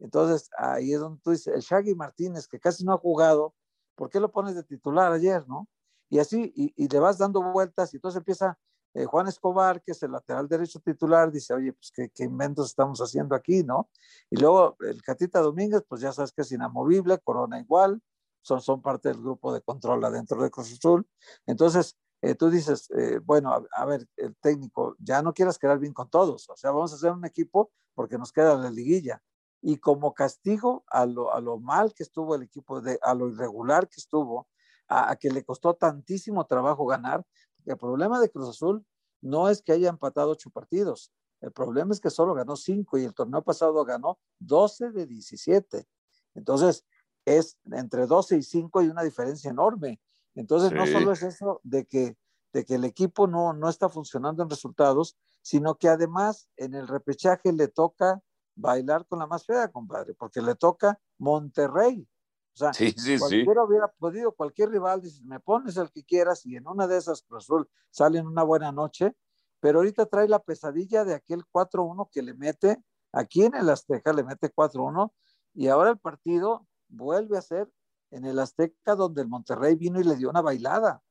Entonces, 0.00 0.50
ahí 0.56 0.92
es 0.92 1.00
donde 1.00 1.20
tú 1.22 1.30
dices, 1.30 1.54
el 1.54 1.60
Shaggy 1.60 1.94
Martínez, 1.94 2.48
que 2.48 2.58
casi 2.58 2.84
no 2.84 2.94
ha 2.94 2.98
jugado, 2.98 3.54
¿por 3.94 4.10
qué 4.10 4.18
lo 4.18 4.32
pones 4.32 4.54
de 4.54 4.64
titular 4.64 5.12
ayer, 5.12 5.46
no? 5.46 5.68
Y 6.08 6.18
así, 6.18 6.52
y, 6.56 6.88
le 6.88 6.98
vas 6.98 7.18
dando 7.18 7.42
vueltas, 7.42 7.92
y 7.92 7.98
entonces 7.98 8.18
empieza 8.18 8.58
eh, 8.94 9.04
Juan 9.04 9.28
Escobar, 9.28 9.82
que 9.82 9.92
es 9.92 10.02
el 10.02 10.12
lateral 10.12 10.48
derecho 10.48 10.80
titular, 10.80 11.30
dice, 11.30 11.54
oye, 11.54 11.72
pues 11.72 11.92
¿qué, 11.94 12.10
qué, 12.10 12.24
inventos 12.24 12.68
estamos 12.70 13.00
haciendo 13.00 13.36
aquí, 13.36 13.62
¿no? 13.62 13.90
Y 14.30 14.36
luego 14.36 14.76
el 14.80 15.02
Catita 15.02 15.40
Domínguez, 15.40 15.84
pues 15.88 16.00
ya 16.00 16.12
sabes 16.12 16.32
que 16.32 16.42
es 16.42 16.50
inamovible, 16.50 17.18
Corona 17.20 17.60
igual, 17.60 18.02
son, 18.42 18.60
son 18.60 18.82
parte 18.82 19.10
del 19.10 19.20
grupo 19.20 19.52
de 19.52 19.60
control 19.60 20.04
adentro 20.04 20.42
de 20.42 20.50
Cruz 20.50 20.72
Azul. 20.72 21.06
Entonces, 21.46 21.96
eh, 22.22 22.34
tú 22.34 22.50
dices, 22.50 22.90
eh, 22.96 23.20
bueno, 23.22 23.52
a, 23.52 23.62
a, 23.72 23.84
ver, 23.84 24.08
el 24.16 24.34
técnico, 24.36 24.96
ya 24.98 25.22
no 25.22 25.32
quieras 25.34 25.58
quedar 25.58 25.78
bien 25.78 25.92
con 25.92 26.10
todos, 26.10 26.48
o 26.48 26.56
sea, 26.56 26.70
vamos 26.70 26.92
a 26.92 26.96
hacer 26.96 27.12
un 27.12 27.24
equipo 27.24 27.70
porque 27.94 28.18
nos 28.18 28.32
queda 28.32 28.56
la 28.56 28.70
liguilla 28.70 29.22
y 29.62 29.76
como 29.76 30.14
castigo 30.14 30.84
a 30.88 31.06
lo, 31.06 31.34
a 31.34 31.40
lo 31.40 31.58
mal 31.58 31.92
que 31.94 32.02
estuvo 32.02 32.34
el 32.34 32.42
equipo, 32.42 32.80
de, 32.80 32.98
a 33.02 33.14
lo 33.14 33.28
irregular 33.28 33.88
que 33.88 34.00
estuvo, 34.00 34.48
a, 34.88 35.14
que 35.16 35.30
le 35.30 35.44
costó 35.44 35.74
tantísimo 35.74 36.46
trabajo 36.46 36.86
ganar. 36.86 37.24
El 37.66 37.76
problema 37.76 38.20
de 38.20 38.30
Cruz 38.30 38.48
Azul 38.48 38.84
no 39.20 39.48
es 39.48 39.62
que 39.62 39.72
haya 39.72 39.90
empatado 39.90 40.30
ocho 40.30 40.50
partidos, 40.50 41.12
el 41.40 41.52
problema 41.52 41.92
es 41.92 42.00
que 42.00 42.10
solo 42.10 42.34
ganó 42.34 42.56
cinco 42.56 42.98
y 42.98 43.04
el 43.04 43.14
torneo 43.14 43.42
pasado 43.42 43.84
ganó 43.84 44.18
12 44.40 44.90
de 44.90 45.06
17. 45.06 45.86
Entonces, 46.34 46.84
es 47.24 47.58
entre 47.72 48.06
12 48.06 48.36
y 48.38 48.42
5 48.42 48.78
hay 48.78 48.88
una 48.88 49.02
diferencia 49.02 49.50
enorme. 49.50 50.00
Entonces, 50.34 50.72
no 50.72 50.86
solo 50.86 51.12
es 51.12 51.22
eso 51.22 51.60
de 51.64 51.86
que, 51.86 52.16
de 52.52 52.64
que 52.64 52.74
el 52.74 52.84
equipo 52.84 53.26
no, 53.26 53.52
no 53.52 53.68
está 53.68 53.88
funcionando 53.88 54.42
en 54.42 54.50
resultados, 54.50 55.16
sino 55.42 55.76
que 55.76 55.88
además 55.88 56.48
en 56.56 56.74
el 56.74 56.88
repechaje 56.88 57.52
le 57.52 57.68
toca 57.68 58.22
bailar 58.60 59.06
con 59.06 59.18
la 59.18 59.26
más 59.26 59.44
fea, 59.44 59.68
compadre, 59.68 60.14
porque 60.14 60.40
le 60.40 60.54
toca 60.54 60.98
Monterrey. 61.18 62.06
O 62.52 62.56
sea, 62.56 62.72
sí, 62.72 62.92
sí, 62.92 63.18
cualquiera 63.18 63.64
hubiera 63.64 63.88
podido, 63.88 64.32
cualquier 64.32 64.70
rival, 64.70 65.00
dice, 65.00 65.22
me 65.24 65.40
pones 65.40 65.76
el 65.76 65.90
que 65.90 66.04
quieras 66.04 66.44
y 66.44 66.56
en 66.56 66.66
una 66.66 66.86
de 66.86 66.98
esas 66.98 67.22
Cruz 67.22 67.44
Azul 67.44 67.70
sale 67.90 68.18
en 68.18 68.26
una 68.26 68.42
buena 68.42 68.72
noche, 68.72 69.16
pero 69.60 69.78
ahorita 69.78 70.06
trae 70.06 70.28
la 70.28 70.40
pesadilla 70.40 71.04
de 71.04 71.14
aquel 71.14 71.44
4-1 71.52 72.08
que 72.10 72.22
le 72.22 72.34
mete, 72.34 72.82
aquí 73.12 73.44
en 73.44 73.54
el 73.54 73.70
Azteca 73.70 74.12
le 74.12 74.24
mete 74.24 74.52
4-1 74.52 75.12
y 75.54 75.68
ahora 75.68 75.90
el 75.90 75.98
partido 75.98 76.66
vuelve 76.88 77.38
a 77.38 77.42
ser 77.42 77.70
en 78.10 78.26
el 78.26 78.38
Azteca 78.38 78.96
donde 78.96 79.22
el 79.22 79.28
Monterrey 79.28 79.76
vino 79.76 80.00
y 80.00 80.04
le 80.04 80.16
dio 80.16 80.28
una 80.28 80.42
bailada, 80.42 81.02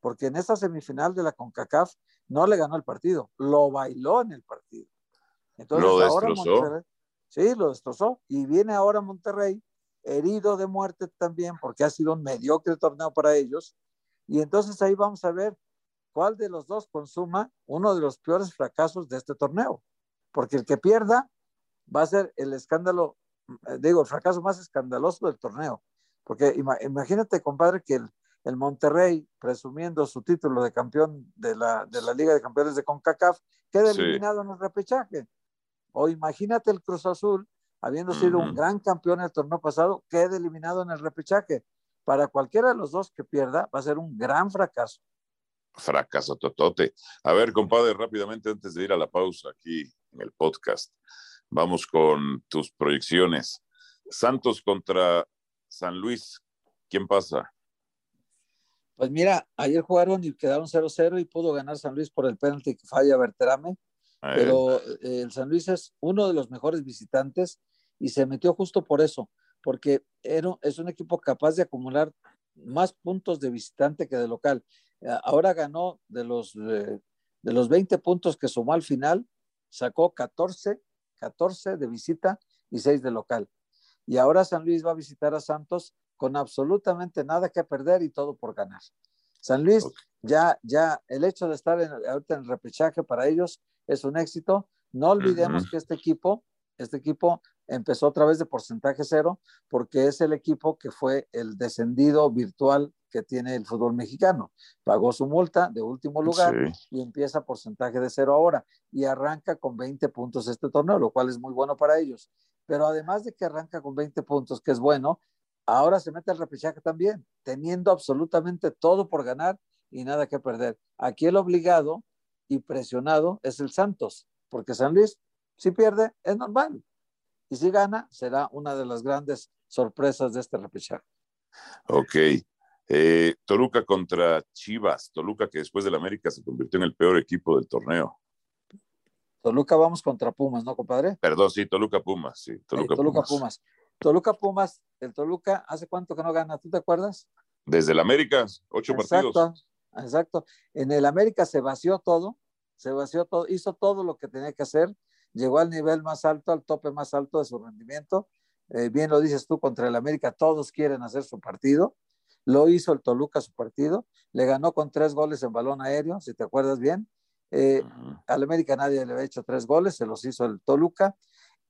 porque 0.00 0.26
en 0.26 0.36
esa 0.36 0.56
semifinal 0.56 1.14
de 1.14 1.22
la 1.22 1.32
CONCACAF 1.32 1.92
no 2.28 2.46
le 2.46 2.56
ganó 2.56 2.76
el 2.76 2.84
partido, 2.84 3.30
lo 3.36 3.70
bailó 3.70 4.22
en 4.22 4.32
el 4.32 4.42
partido. 4.42 4.88
Entonces, 5.58 5.88
lo 5.88 5.98
destrozó. 5.98 6.82
Sí, 7.28 7.54
lo 7.54 7.68
destrozó. 7.68 8.20
Y 8.28 8.46
viene 8.46 8.74
ahora 8.74 9.00
Monterrey 9.00 9.62
herido 10.02 10.56
de 10.56 10.66
muerte 10.66 11.08
también, 11.18 11.54
porque 11.60 11.84
ha 11.84 11.90
sido 11.90 12.12
un 12.12 12.22
mediocre 12.22 12.76
torneo 12.76 13.12
para 13.12 13.34
ellos. 13.34 13.76
Y 14.26 14.40
entonces 14.40 14.80
ahí 14.82 14.94
vamos 14.94 15.24
a 15.24 15.32
ver 15.32 15.56
cuál 16.12 16.36
de 16.36 16.48
los 16.48 16.66
dos 16.66 16.88
consuma 16.88 17.50
uno 17.66 17.94
de 17.94 18.00
los 18.00 18.18
peores 18.18 18.54
fracasos 18.54 19.08
de 19.08 19.16
este 19.16 19.34
torneo. 19.34 19.82
Porque 20.32 20.56
el 20.56 20.64
que 20.64 20.76
pierda 20.76 21.28
va 21.94 22.02
a 22.02 22.06
ser 22.06 22.32
el 22.36 22.52
escándalo, 22.52 23.16
eh, 23.66 23.78
digo, 23.80 24.00
el 24.00 24.06
fracaso 24.06 24.42
más 24.42 24.58
escandaloso 24.58 25.26
del 25.26 25.38
torneo. 25.38 25.82
Porque 26.24 26.54
imagínate, 26.56 27.40
compadre, 27.40 27.82
que 27.82 27.94
el, 27.94 28.10
el 28.44 28.56
Monterrey, 28.56 29.28
presumiendo 29.40 30.06
su 30.06 30.22
título 30.22 30.62
de 30.62 30.72
campeón 30.72 31.32
de 31.36 31.54
la, 31.54 31.86
de 31.86 32.00
la 32.02 32.14
Liga 32.14 32.32
de 32.34 32.40
Campeones 32.40 32.74
de 32.74 32.84
CONCACAF, 32.84 33.38
queda 33.70 33.90
eliminado 33.90 34.42
en 34.42 34.50
el 34.50 34.58
repechaje. 34.58 35.28
O 35.98 36.10
imagínate 36.10 36.70
el 36.70 36.82
Cruz 36.82 37.06
Azul, 37.06 37.48
habiendo 37.80 38.12
sido 38.12 38.38
un 38.38 38.54
gran 38.54 38.78
campeón 38.80 39.22
el 39.22 39.32
torneo 39.32 39.62
pasado, 39.62 40.04
queda 40.10 40.36
eliminado 40.36 40.82
en 40.82 40.90
el 40.90 40.98
repechaje. 40.98 41.64
Para 42.04 42.28
cualquiera 42.28 42.68
de 42.68 42.74
los 42.74 42.90
dos 42.90 43.10
que 43.10 43.24
pierda, 43.24 43.66
va 43.74 43.78
a 43.78 43.82
ser 43.82 43.96
un 43.96 44.14
gran 44.14 44.50
fracaso. 44.50 45.00
Fracaso 45.72 46.36
totote. 46.36 46.92
A 47.24 47.32
ver, 47.32 47.50
compadre, 47.54 47.94
rápidamente 47.94 48.50
antes 48.50 48.74
de 48.74 48.84
ir 48.84 48.92
a 48.92 48.98
la 48.98 49.06
pausa 49.06 49.48
aquí 49.48 49.90
en 50.12 50.20
el 50.20 50.32
podcast, 50.32 50.92
vamos 51.48 51.86
con 51.86 52.42
tus 52.46 52.70
proyecciones. 52.72 53.62
Santos 54.10 54.60
contra 54.60 55.26
San 55.66 55.98
Luis, 55.98 56.42
¿quién 56.90 57.06
pasa? 57.06 57.50
Pues 58.96 59.10
mira, 59.10 59.48
ayer 59.56 59.80
jugaron 59.80 60.22
y 60.22 60.34
quedaron 60.34 60.66
0-0 60.66 61.18
y 61.18 61.24
pudo 61.24 61.54
ganar 61.54 61.78
San 61.78 61.94
Luis 61.94 62.10
por 62.10 62.26
el 62.26 62.36
penalti 62.36 62.76
que 62.76 62.86
falla 62.86 63.16
Berterame, 63.16 63.78
pero 64.34 64.80
eh, 65.02 65.22
el 65.22 65.32
San 65.32 65.48
Luis 65.48 65.68
es 65.68 65.94
uno 66.00 66.26
de 66.26 66.34
los 66.34 66.50
mejores 66.50 66.82
visitantes 66.82 67.60
y 67.98 68.08
se 68.08 68.26
metió 68.26 68.54
justo 68.54 68.84
por 68.84 69.00
eso, 69.00 69.30
porque 69.62 70.04
era, 70.22 70.56
es 70.62 70.78
un 70.78 70.88
equipo 70.88 71.18
capaz 71.18 71.56
de 71.56 71.62
acumular 71.62 72.12
más 72.54 72.92
puntos 72.92 73.40
de 73.40 73.50
visitante 73.50 74.08
que 74.08 74.16
de 74.16 74.28
local. 74.28 74.64
Eh, 75.00 75.08
ahora 75.24 75.54
ganó 75.54 76.00
de 76.08 76.24
los, 76.24 76.56
eh, 76.56 77.00
de 77.42 77.52
los 77.52 77.68
20 77.68 77.98
puntos 77.98 78.36
que 78.36 78.48
sumó 78.48 78.72
al 78.72 78.82
final, 78.82 79.26
sacó 79.68 80.12
14, 80.12 80.80
14 81.16 81.76
de 81.76 81.86
visita 81.86 82.38
y 82.70 82.78
6 82.78 83.02
de 83.02 83.10
local. 83.10 83.48
Y 84.06 84.18
ahora 84.18 84.44
San 84.44 84.64
Luis 84.64 84.84
va 84.84 84.92
a 84.92 84.94
visitar 84.94 85.34
a 85.34 85.40
Santos 85.40 85.94
con 86.16 86.36
absolutamente 86.36 87.24
nada 87.24 87.48
que 87.48 87.64
perder 87.64 88.02
y 88.02 88.10
todo 88.10 88.34
por 88.36 88.54
ganar. 88.54 88.80
San 89.40 89.62
Luis, 89.62 89.84
ya, 90.22 90.58
ya 90.62 91.00
el 91.08 91.24
hecho 91.24 91.48
de 91.48 91.54
estar 91.54 91.80
en, 91.80 91.90
ahorita 92.08 92.34
en 92.34 92.40
el 92.40 92.48
repechaje 92.48 93.02
para 93.02 93.28
ellos 93.28 93.60
es 93.86 94.04
un 94.04 94.16
éxito. 94.16 94.68
No 94.92 95.10
olvidemos 95.10 95.70
que 95.70 95.76
este 95.76 95.94
equipo, 95.94 96.44
este 96.78 96.96
equipo 96.96 97.42
empezó 97.66 98.06
otra 98.06 98.24
vez 98.24 98.38
de 98.38 98.46
porcentaje 98.46 99.04
cero 99.04 99.40
porque 99.68 100.06
es 100.06 100.20
el 100.20 100.32
equipo 100.32 100.78
que 100.78 100.90
fue 100.90 101.28
el 101.32 101.58
descendido 101.58 102.30
virtual 102.30 102.92
que 103.10 103.22
tiene 103.22 103.54
el 103.56 103.66
fútbol 103.66 103.94
mexicano. 103.94 104.52
Pagó 104.84 105.12
su 105.12 105.26
multa 105.26 105.70
de 105.72 105.82
último 105.82 106.22
lugar 106.22 106.54
y 106.90 107.00
empieza 107.00 107.44
porcentaje 107.44 108.00
de 108.00 108.10
cero 108.10 108.34
ahora 108.34 108.64
y 108.90 109.04
arranca 109.04 109.56
con 109.56 109.76
20 109.76 110.08
puntos 110.10 110.48
este 110.48 110.70
torneo, 110.70 110.98
lo 110.98 111.10
cual 111.10 111.28
es 111.28 111.38
muy 111.38 111.52
bueno 111.52 111.76
para 111.76 111.98
ellos. 111.98 112.30
Pero 112.66 112.86
además 112.86 113.24
de 113.24 113.32
que 113.32 113.44
arranca 113.44 113.80
con 113.80 113.94
20 113.94 114.22
puntos, 114.22 114.60
que 114.60 114.72
es 114.72 114.80
bueno, 114.80 115.20
ahora 115.66 116.00
se 116.00 116.12
mete 116.12 116.30
al 116.30 116.38
repechaje 116.38 116.80
también, 116.80 117.24
teniendo 117.42 117.90
absolutamente 117.90 118.70
todo 118.70 119.08
por 119.08 119.24
ganar 119.24 119.58
y 119.90 120.04
nada 120.04 120.26
que 120.26 120.40
perder. 120.40 120.78
Aquí 120.98 121.26
el 121.26 121.36
obligado 121.36 122.02
y 122.48 122.58
presionado 122.60 123.40
es 123.42 123.60
el 123.60 123.70
Santos, 123.70 124.26
porque 124.48 124.74
San 124.74 124.94
Luis, 124.94 125.18
si 125.56 125.70
pierde, 125.70 126.12
es 126.22 126.36
normal. 126.36 126.82
Y 127.48 127.56
si 127.56 127.70
gana, 127.70 128.08
será 128.10 128.48
una 128.52 128.74
de 128.74 128.86
las 128.86 129.02
grandes 129.02 129.50
sorpresas 129.68 130.32
de 130.34 130.40
este 130.40 130.56
repechaje. 130.56 131.04
Ok. 131.88 132.14
Eh, 132.88 133.34
Toluca 133.44 133.84
contra 133.84 134.42
Chivas. 134.52 135.10
Toluca 135.12 135.48
que 135.48 135.58
después 135.58 135.84
del 135.84 135.94
América 135.94 136.30
se 136.30 136.42
convirtió 136.42 136.78
en 136.78 136.84
el 136.84 136.94
peor 136.94 137.18
equipo 137.18 137.56
del 137.56 137.68
torneo. 137.68 138.18
Toluca 139.42 139.76
vamos 139.76 140.02
contra 140.02 140.32
Pumas, 140.32 140.64
¿no, 140.64 140.74
compadre? 140.74 141.16
Perdón, 141.20 141.50
sí, 141.50 141.66
Toluca 141.66 142.00
Pumas, 142.00 142.40
sí. 142.40 142.58
Toluca, 142.66 143.22
Pumas. 143.22 143.62
Toluca 143.98 144.32
Pumas, 144.34 144.82
el 144.98 145.14
Toluca, 145.14 145.64
¿hace 145.68 145.86
cuánto 145.86 146.16
que 146.16 146.22
no 146.24 146.32
gana? 146.32 146.58
¿Tú 146.58 146.68
te 146.68 146.78
acuerdas? 146.78 147.28
Desde 147.64 147.92
el 147.92 148.00
América, 148.00 148.44
ocho 148.70 148.94
partidos. 148.94 149.64
Exacto. 149.98 150.44
En 150.74 150.92
el 150.92 151.04
América 151.04 151.46
se 151.46 151.60
vació 151.60 151.98
todo, 151.98 152.36
se 152.76 152.92
vació 152.92 153.24
todo, 153.24 153.46
hizo 153.48 153.74
todo 153.74 154.04
lo 154.04 154.16
que 154.16 154.28
tenía 154.28 154.52
que 154.52 154.62
hacer, 154.62 154.94
llegó 155.32 155.58
al 155.58 155.70
nivel 155.70 156.02
más 156.02 156.24
alto, 156.24 156.52
al 156.52 156.62
tope 156.62 156.90
más 156.90 157.14
alto 157.14 157.38
de 157.38 157.44
su 157.44 157.58
rendimiento. 157.58 158.28
Eh, 158.70 158.88
bien 158.88 159.10
lo 159.10 159.20
dices 159.20 159.46
tú, 159.46 159.60
contra 159.60 159.88
el 159.88 159.96
América 159.96 160.32
todos 160.32 160.72
quieren 160.72 161.02
hacer 161.02 161.22
su 161.24 161.40
partido. 161.40 161.96
Lo 162.44 162.68
hizo 162.68 162.92
el 162.92 163.02
Toluca 163.02 163.40
su 163.40 163.52
partido, 163.52 164.06
le 164.32 164.46
ganó 164.46 164.72
con 164.72 164.90
tres 164.90 165.14
goles 165.14 165.42
en 165.42 165.52
balón 165.52 165.82
aéreo, 165.82 166.20
si 166.20 166.32
te 166.32 166.44
acuerdas 166.44 166.78
bien. 166.78 167.08
Eh, 167.50 167.82
al 168.26 168.42
América 168.42 168.76
nadie 168.76 169.04
le 169.04 169.12
había 169.12 169.24
hecho 169.24 169.42
tres 169.42 169.66
goles, 169.66 169.96
se 169.96 170.06
los 170.06 170.24
hizo 170.24 170.44
el 170.44 170.60
Toluca. 170.60 171.16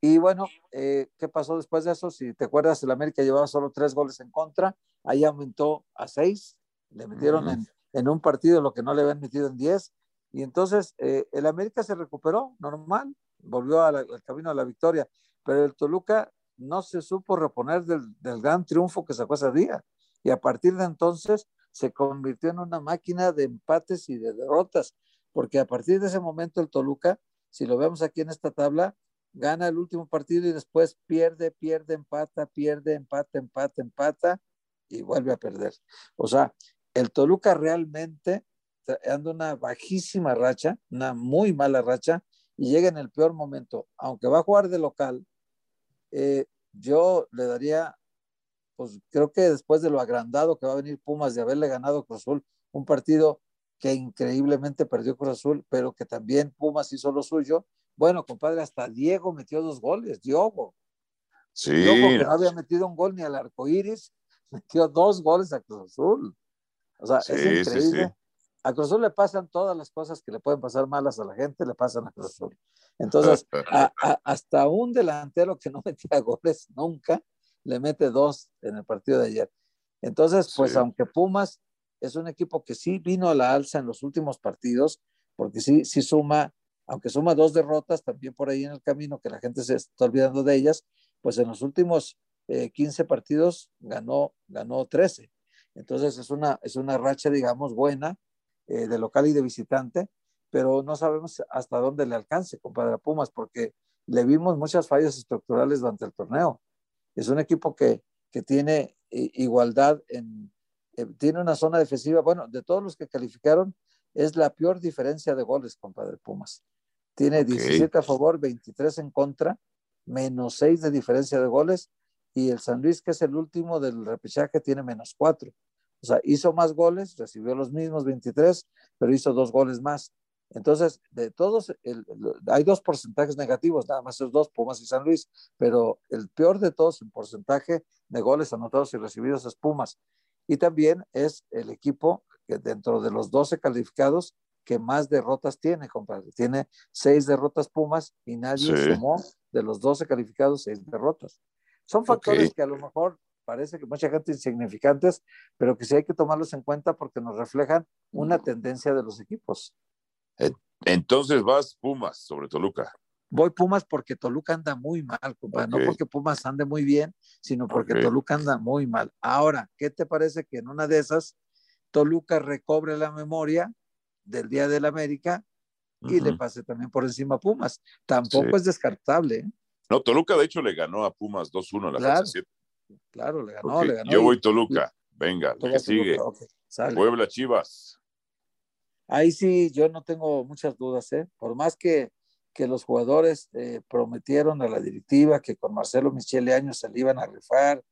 Y 0.00 0.18
bueno, 0.18 0.46
eh, 0.72 1.08
¿qué 1.16 1.28
pasó 1.28 1.56
después 1.56 1.84
de 1.84 1.92
eso? 1.92 2.10
Si 2.10 2.34
te 2.34 2.44
acuerdas, 2.44 2.82
el 2.82 2.90
América 2.90 3.22
llevaba 3.22 3.46
solo 3.46 3.70
tres 3.70 3.94
goles 3.94 4.20
en 4.20 4.30
contra, 4.30 4.76
ahí 5.04 5.24
aumentó 5.24 5.86
a 5.94 6.06
seis, 6.06 6.58
le 6.90 7.06
metieron 7.06 7.48
en, 7.48 7.66
un 7.92 8.20
partido 8.20 8.60
lo 8.60 8.72
que 8.72 8.82
no 8.82 8.94
le 8.94 9.02
habían 9.02 9.20
metido 9.20 9.46
en 9.48 9.56
diez, 9.56 9.92
y 10.32 10.42
entonces 10.42 10.94
eh, 10.98 11.26
el 11.32 11.46
América 11.46 11.82
se 11.82 11.94
recuperó 11.94 12.56
normal, 12.58 13.14
volvió 13.38 13.82
al 13.82 14.22
camino 14.24 14.50
a 14.50 14.54
la 14.54 14.64
victoria, 14.64 15.08
pero 15.44 15.64
el 15.64 15.74
Toluca 15.74 16.30
no 16.56 16.82
se 16.82 17.00
supo 17.02 17.36
reponer 17.36 17.84
del, 17.84 18.02
del 18.20 18.40
gran 18.40 18.64
triunfo 18.64 19.04
que 19.04 19.14
sacó 19.14 19.34
ese 19.34 19.50
día, 19.52 19.84
y 20.22 20.30
a 20.30 20.40
partir 20.40 20.74
de 20.74 20.84
entonces 20.84 21.48
se 21.72 21.92
convirtió 21.92 22.50
en 22.50 22.58
una 22.58 22.80
máquina 22.80 23.32
de 23.32 23.44
empates 23.44 24.08
y 24.08 24.18
de 24.18 24.32
derrotas, 24.32 24.94
porque 25.32 25.58
a 25.58 25.66
partir 25.66 26.00
de 26.00 26.06
ese 26.06 26.20
momento 26.20 26.60
el 26.60 26.70
Toluca, 26.70 27.20
si 27.50 27.66
lo 27.66 27.76
vemos 27.76 28.02
aquí 28.02 28.22
en 28.22 28.30
esta 28.30 28.50
tabla, 28.50 28.96
gana 29.34 29.68
el 29.68 29.76
último 29.76 30.06
partido 30.06 30.46
y 30.48 30.52
después 30.52 30.98
pierde, 31.06 31.50
pierde, 31.50 31.94
empata, 31.94 32.46
pierde, 32.46 32.94
empata, 32.94 33.38
empata, 33.38 33.82
empata 33.82 34.40
y 34.88 35.02
vuelve 35.02 35.32
a 35.32 35.36
perder. 35.36 35.74
O 36.16 36.26
sea, 36.26 36.54
el 36.96 37.10
Toluca 37.12 37.52
realmente 37.52 38.44
anda 39.04 39.30
una 39.30 39.54
bajísima 39.54 40.34
racha, 40.34 40.78
una 40.90 41.12
muy 41.12 41.52
mala 41.52 41.82
racha 41.82 42.24
y 42.56 42.70
llega 42.70 42.88
en 42.88 42.96
el 42.96 43.10
peor 43.10 43.34
momento. 43.34 43.86
Aunque 43.98 44.28
va 44.28 44.38
a 44.38 44.42
jugar 44.42 44.68
de 44.68 44.78
local, 44.78 45.26
eh, 46.10 46.46
yo 46.72 47.28
le 47.32 47.44
daría, 47.44 47.98
pues 48.76 48.98
creo 49.10 49.30
que 49.30 49.42
después 49.42 49.82
de 49.82 49.90
lo 49.90 50.00
agrandado 50.00 50.58
que 50.58 50.66
va 50.66 50.72
a 50.72 50.76
venir 50.76 50.98
Pumas 51.00 51.34
de 51.34 51.42
haberle 51.42 51.68
ganado 51.68 52.04
Cruz 52.06 52.22
Azul, 52.22 52.44
un 52.72 52.86
partido 52.86 53.42
que 53.78 53.92
increíblemente 53.92 54.86
perdió 54.86 55.18
Cruz 55.18 55.32
Azul, 55.32 55.66
pero 55.68 55.92
que 55.92 56.06
también 56.06 56.54
Pumas 56.56 56.90
hizo 56.94 57.12
lo 57.12 57.22
suyo, 57.22 57.66
bueno, 57.94 58.24
compadre, 58.24 58.62
hasta 58.62 58.88
Diego 58.88 59.34
metió 59.34 59.60
dos 59.60 59.80
goles, 59.82 60.22
Diogo. 60.22 60.74
Sí. 61.52 61.72
Diogo 61.72 62.08
que 62.08 62.24
no 62.24 62.30
había 62.30 62.52
metido 62.52 62.86
un 62.86 62.96
gol 62.96 63.14
ni 63.14 63.22
al 63.22 63.34
arco 63.34 63.68
iris, 63.68 64.14
metió 64.50 64.88
dos 64.88 65.22
goles 65.22 65.52
a 65.52 65.60
Cruz 65.60 65.92
Azul. 65.92 66.34
O 66.98 67.06
sea, 67.06 67.18
es 67.18 67.68
increíble. 67.68 68.14
a 68.62 68.72
Cruz 68.72 68.86
Azul 68.86 69.02
le 69.02 69.10
pasan 69.10 69.48
todas 69.48 69.76
las 69.76 69.90
cosas 69.90 70.22
que 70.22 70.32
le 70.32 70.40
pueden 70.40 70.60
pasar 70.60 70.86
malas 70.86 71.18
a 71.18 71.24
la 71.24 71.34
gente, 71.34 71.66
le 71.66 71.74
pasan 71.74 72.06
a 72.06 72.12
Cruz 72.12 72.26
Azul. 72.26 72.58
Entonces, 72.98 73.46
hasta 74.24 74.68
un 74.68 74.92
delantero 74.92 75.58
que 75.58 75.70
no 75.70 75.82
metía 75.84 76.20
goles 76.20 76.68
nunca, 76.74 77.22
le 77.64 77.80
mete 77.80 78.10
dos 78.10 78.50
en 78.62 78.76
el 78.76 78.84
partido 78.84 79.20
de 79.20 79.28
ayer. 79.28 79.52
Entonces, 80.02 80.52
pues 80.56 80.76
aunque 80.76 81.04
Pumas 81.06 81.60
es 82.00 82.16
un 82.16 82.28
equipo 82.28 82.64
que 82.64 82.74
sí 82.74 82.98
vino 82.98 83.28
a 83.28 83.34
la 83.34 83.52
alza 83.54 83.78
en 83.78 83.86
los 83.86 84.02
últimos 84.02 84.38
partidos, 84.38 85.00
porque 85.34 85.60
sí, 85.60 85.84
sí 85.84 86.02
suma, 86.02 86.54
aunque 86.86 87.08
suma 87.08 87.34
dos 87.34 87.52
derrotas 87.52 88.02
también 88.02 88.34
por 88.34 88.48
ahí 88.48 88.64
en 88.64 88.72
el 88.72 88.82
camino, 88.82 89.18
que 89.18 89.30
la 89.30 89.40
gente 89.40 89.62
se 89.62 89.74
está 89.74 90.04
olvidando 90.04 90.42
de 90.42 90.54
ellas, 90.54 90.84
pues 91.20 91.38
en 91.38 91.48
los 91.48 91.62
últimos 91.62 92.18
15 92.46 93.02
eh, 93.02 93.04
partidos 93.04 93.70
ganó, 93.80 94.34
ganó 94.46 94.86
13. 94.86 95.30
Entonces 95.76 96.18
es 96.18 96.30
una, 96.30 96.58
es 96.62 96.76
una 96.76 96.98
racha, 96.98 97.30
digamos, 97.30 97.74
buena 97.74 98.16
eh, 98.66 98.88
de 98.88 98.98
local 98.98 99.26
y 99.26 99.32
de 99.32 99.42
visitante, 99.42 100.08
pero 100.50 100.82
no 100.82 100.96
sabemos 100.96 101.42
hasta 101.50 101.78
dónde 101.78 102.06
le 102.06 102.14
alcance, 102.14 102.58
compadre 102.58 102.98
Pumas, 102.98 103.30
porque 103.30 103.74
le 104.06 104.24
vimos 104.24 104.56
muchas 104.56 104.88
fallas 104.88 105.16
estructurales 105.16 105.80
durante 105.80 106.04
el 106.04 106.12
torneo. 106.12 106.60
Es 107.14 107.28
un 107.28 107.38
equipo 107.38 107.76
que, 107.76 108.02
que 108.30 108.42
tiene 108.42 108.96
igualdad 109.10 110.02
en, 110.08 110.52
eh, 110.96 111.06
tiene 111.18 111.40
una 111.40 111.54
zona 111.54 111.78
defensiva, 111.78 112.20
bueno, 112.22 112.48
de 112.48 112.62
todos 112.62 112.82
los 112.82 112.96
que 112.96 113.06
calificaron, 113.06 113.74
es 114.14 114.34
la 114.34 114.50
peor 114.50 114.80
diferencia 114.80 115.34
de 115.34 115.42
goles, 115.42 115.76
compadre 115.76 116.16
Pumas. 116.16 116.62
Tiene 117.14 117.44
17 117.44 117.98
a 117.98 118.02
favor, 118.02 118.38
23 118.38 118.98
en 118.98 119.10
contra, 119.10 119.58
menos 120.06 120.56
6 120.56 120.80
de 120.80 120.90
diferencia 120.90 121.40
de 121.40 121.46
goles, 121.46 121.90
y 122.36 122.50
el 122.50 122.58
San 122.58 122.82
Luis, 122.82 123.00
que 123.00 123.12
es 123.12 123.22
el 123.22 123.34
último 123.34 123.80
del 123.80 124.04
repechaje, 124.04 124.60
tiene 124.60 124.82
menos 124.82 125.14
4. 125.16 125.50
O 126.02 126.06
sea, 126.06 126.20
hizo 126.22 126.52
más 126.52 126.74
goles, 126.74 127.16
recibió 127.16 127.54
los 127.54 127.72
mismos 127.72 128.04
23, 128.04 128.68
pero 128.98 129.14
hizo 129.14 129.32
dos 129.32 129.50
goles 129.50 129.80
más. 129.80 130.12
Entonces, 130.50 131.00
de 131.10 131.30
todos, 131.30 131.74
hay 132.48 132.62
dos 132.62 132.82
porcentajes 132.82 133.38
negativos, 133.38 133.88
nada 133.88 134.02
más 134.02 134.16
esos 134.16 134.30
dos, 134.32 134.50
Pumas 134.50 134.82
y 134.82 134.86
San 134.86 135.02
Luis, 135.02 135.30
pero 135.56 135.98
el 136.10 136.28
peor 136.28 136.58
de 136.58 136.72
todos 136.72 137.00
en 137.00 137.10
porcentaje 137.10 137.82
de 138.10 138.20
goles 138.20 138.52
anotados 138.52 138.92
y 138.92 138.98
recibidos 138.98 139.46
es 139.46 139.54
Pumas. 139.54 139.98
Y 140.46 140.58
también 140.58 141.04
es 141.14 141.42
el 141.50 141.70
equipo 141.70 142.22
que 142.46 142.58
dentro 142.58 143.00
de 143.00 143.10
los 143.10 143.30
12 143.30 143.58
calificados 143.58 144.36
que 144.66 144.78
más 144.78 145.08
derrotas 145.08 145.58
tiene, 145.58 145.88
compadre. 145.88 146.30
Tiene 146.32 146.68
seis 146.92 147.24
derrotas 147.24 147.70
Pumas 147.70 148.14
y 148.26 148.36
nadie 148.36 148.76
sumó 148.76 149.16
de 149.52 149.62
los 149.62 149.80
12 149.80 150.06
calificados 150.06 150.64
seis 150.64 150.84
derrotas. 150.84 151.40
Son 151.86 152.04
factores 152.04 152.52
que 152.52 152.62
a 152.62 152.66
lo 152.66 152.76
mejor 152.76 153.18
parece 153.44 153.78
que 153.78 153.86
mucha 153.86 154.10
gente 154.10 154.32
insignificantes, 154.32 155.22
pero 155.56 155.78
que 155.78 155.84
sí 155.84 155.94
hay 155.96 156.04
que 156.04 156.12
tomarlos 156.12 156.52
en 156.52 156.62
cuenta 156.62 156.96
porque 156.96 157.20
nos 157.20 157.38
reflejan 157.38 157.86
una 158.10 158.38
tendencia 158.38 158.92
de 158.92 159.02
los 159.02 159.20
equipos. 159.20 159.74
Entonces 160.84 161.42
vas 161.42 161.76
Pumas 161.80 162.18
sobre 162.18 162.48
Toluca. 162.48 162.92
Voy 163.30 163.50
Pumas 163.50 163.84
porque 163.84 164.14
Toluca 164.16 164.54
anda 164.54 164.74
muy 164.74 165.02
mal, 165.02 165.36
compadre. 165.38 165.68
No 165.68 165.78
porque 165.84 166.06
Pumas 166.06 166.44
ande 166.44 166.64
muy 166.64 166.84
bien, 166.84 167.14
sino 167.40 167.66
porque 167.66 167.94
Toluca 168.00 168.34
anda 168.34 168.58
muy 168.58 168.86
mal. 168.86 169.12
Ahora, 169.20 169.70
¿qué 169.76 169.90
te 169.90 170.06
parece 170.06 170.44
que 170.44 170.58
en 170.58 170.68
una 170.68 170.86
de 170.86 170.98
esas 170.98 171.36
Toluca 171.90 172.38
recobre 172.38 172.96
la 172.96 173.10
memoria 173.10 173.72
del 174.24 174.48
Día 174.48 174.68
del 174.68 174.84
América 174.84 175.44
y 176.02 176.20
le 176.20 176.36
pase 176.36 176.62
también 176.62 176.90
por 176.90 177.04
encima 177.04 177.36
a 177.36 177.40
Pumas? 177.40 177.80
Tampoco 178.04 178.56
es 178.56 178.64
descartable. 178.64 179.36
¿eh? 179.36 179.50
No, 179.88 180.00
Toluca 180.00 180.36
de 180.36 180.44
hecho 180.44 180.62
le 180.62 180.74
ganó 180.74 181.04
a 181.04 181.12
Pumas 181.12 181.50
2-1 181.50 181.92
la 181.92 181.98
claro, 181.98 182.24
Claro, 183.10 183.46
le 183.46 183.52
ganó, 183.54 183.84
le 183.84 183.94
ganó. 183.94 184.10
Yo 184.10 184.22
voy 184.22 184.40
Toluca. 184.40 184.92
Venga, 185.10 185.56
que 185.58 185.78
sigue. 185.78 186.18
Puebla 186.94 187.26
Chivas. 187.26 187.98
Ahí 189.08 189.32
sí, 189.32 189.70
yo 189.70 189.88
no 189.88 190.02
tengo 190.02 190.44
muchas 190.44 190.76
dudas, 190.76 191.10
¿eh? 191.12 191.28
Por 191.38 191.54
más 191.54 191.76
que, 191.76 192.10
que 192.52 192.66
los 192.66 192.84
jugadores 192.84 193.48
eh, 193.52 193.80
prometieron 193.88 194.60
a 194.62 194.68
la 194.68 194.80
directiva 194.80 195.40
que 195.40 195.56
con 195.56 195.72
Marcelo 195.72 196.10
Michele 196.10 196.52
Años 196.52 196.78
se 196.78 196.88
le 196.90 197.00
iban 197.00 197.18
a 197.18 197.26
rifar, 197.26 197.82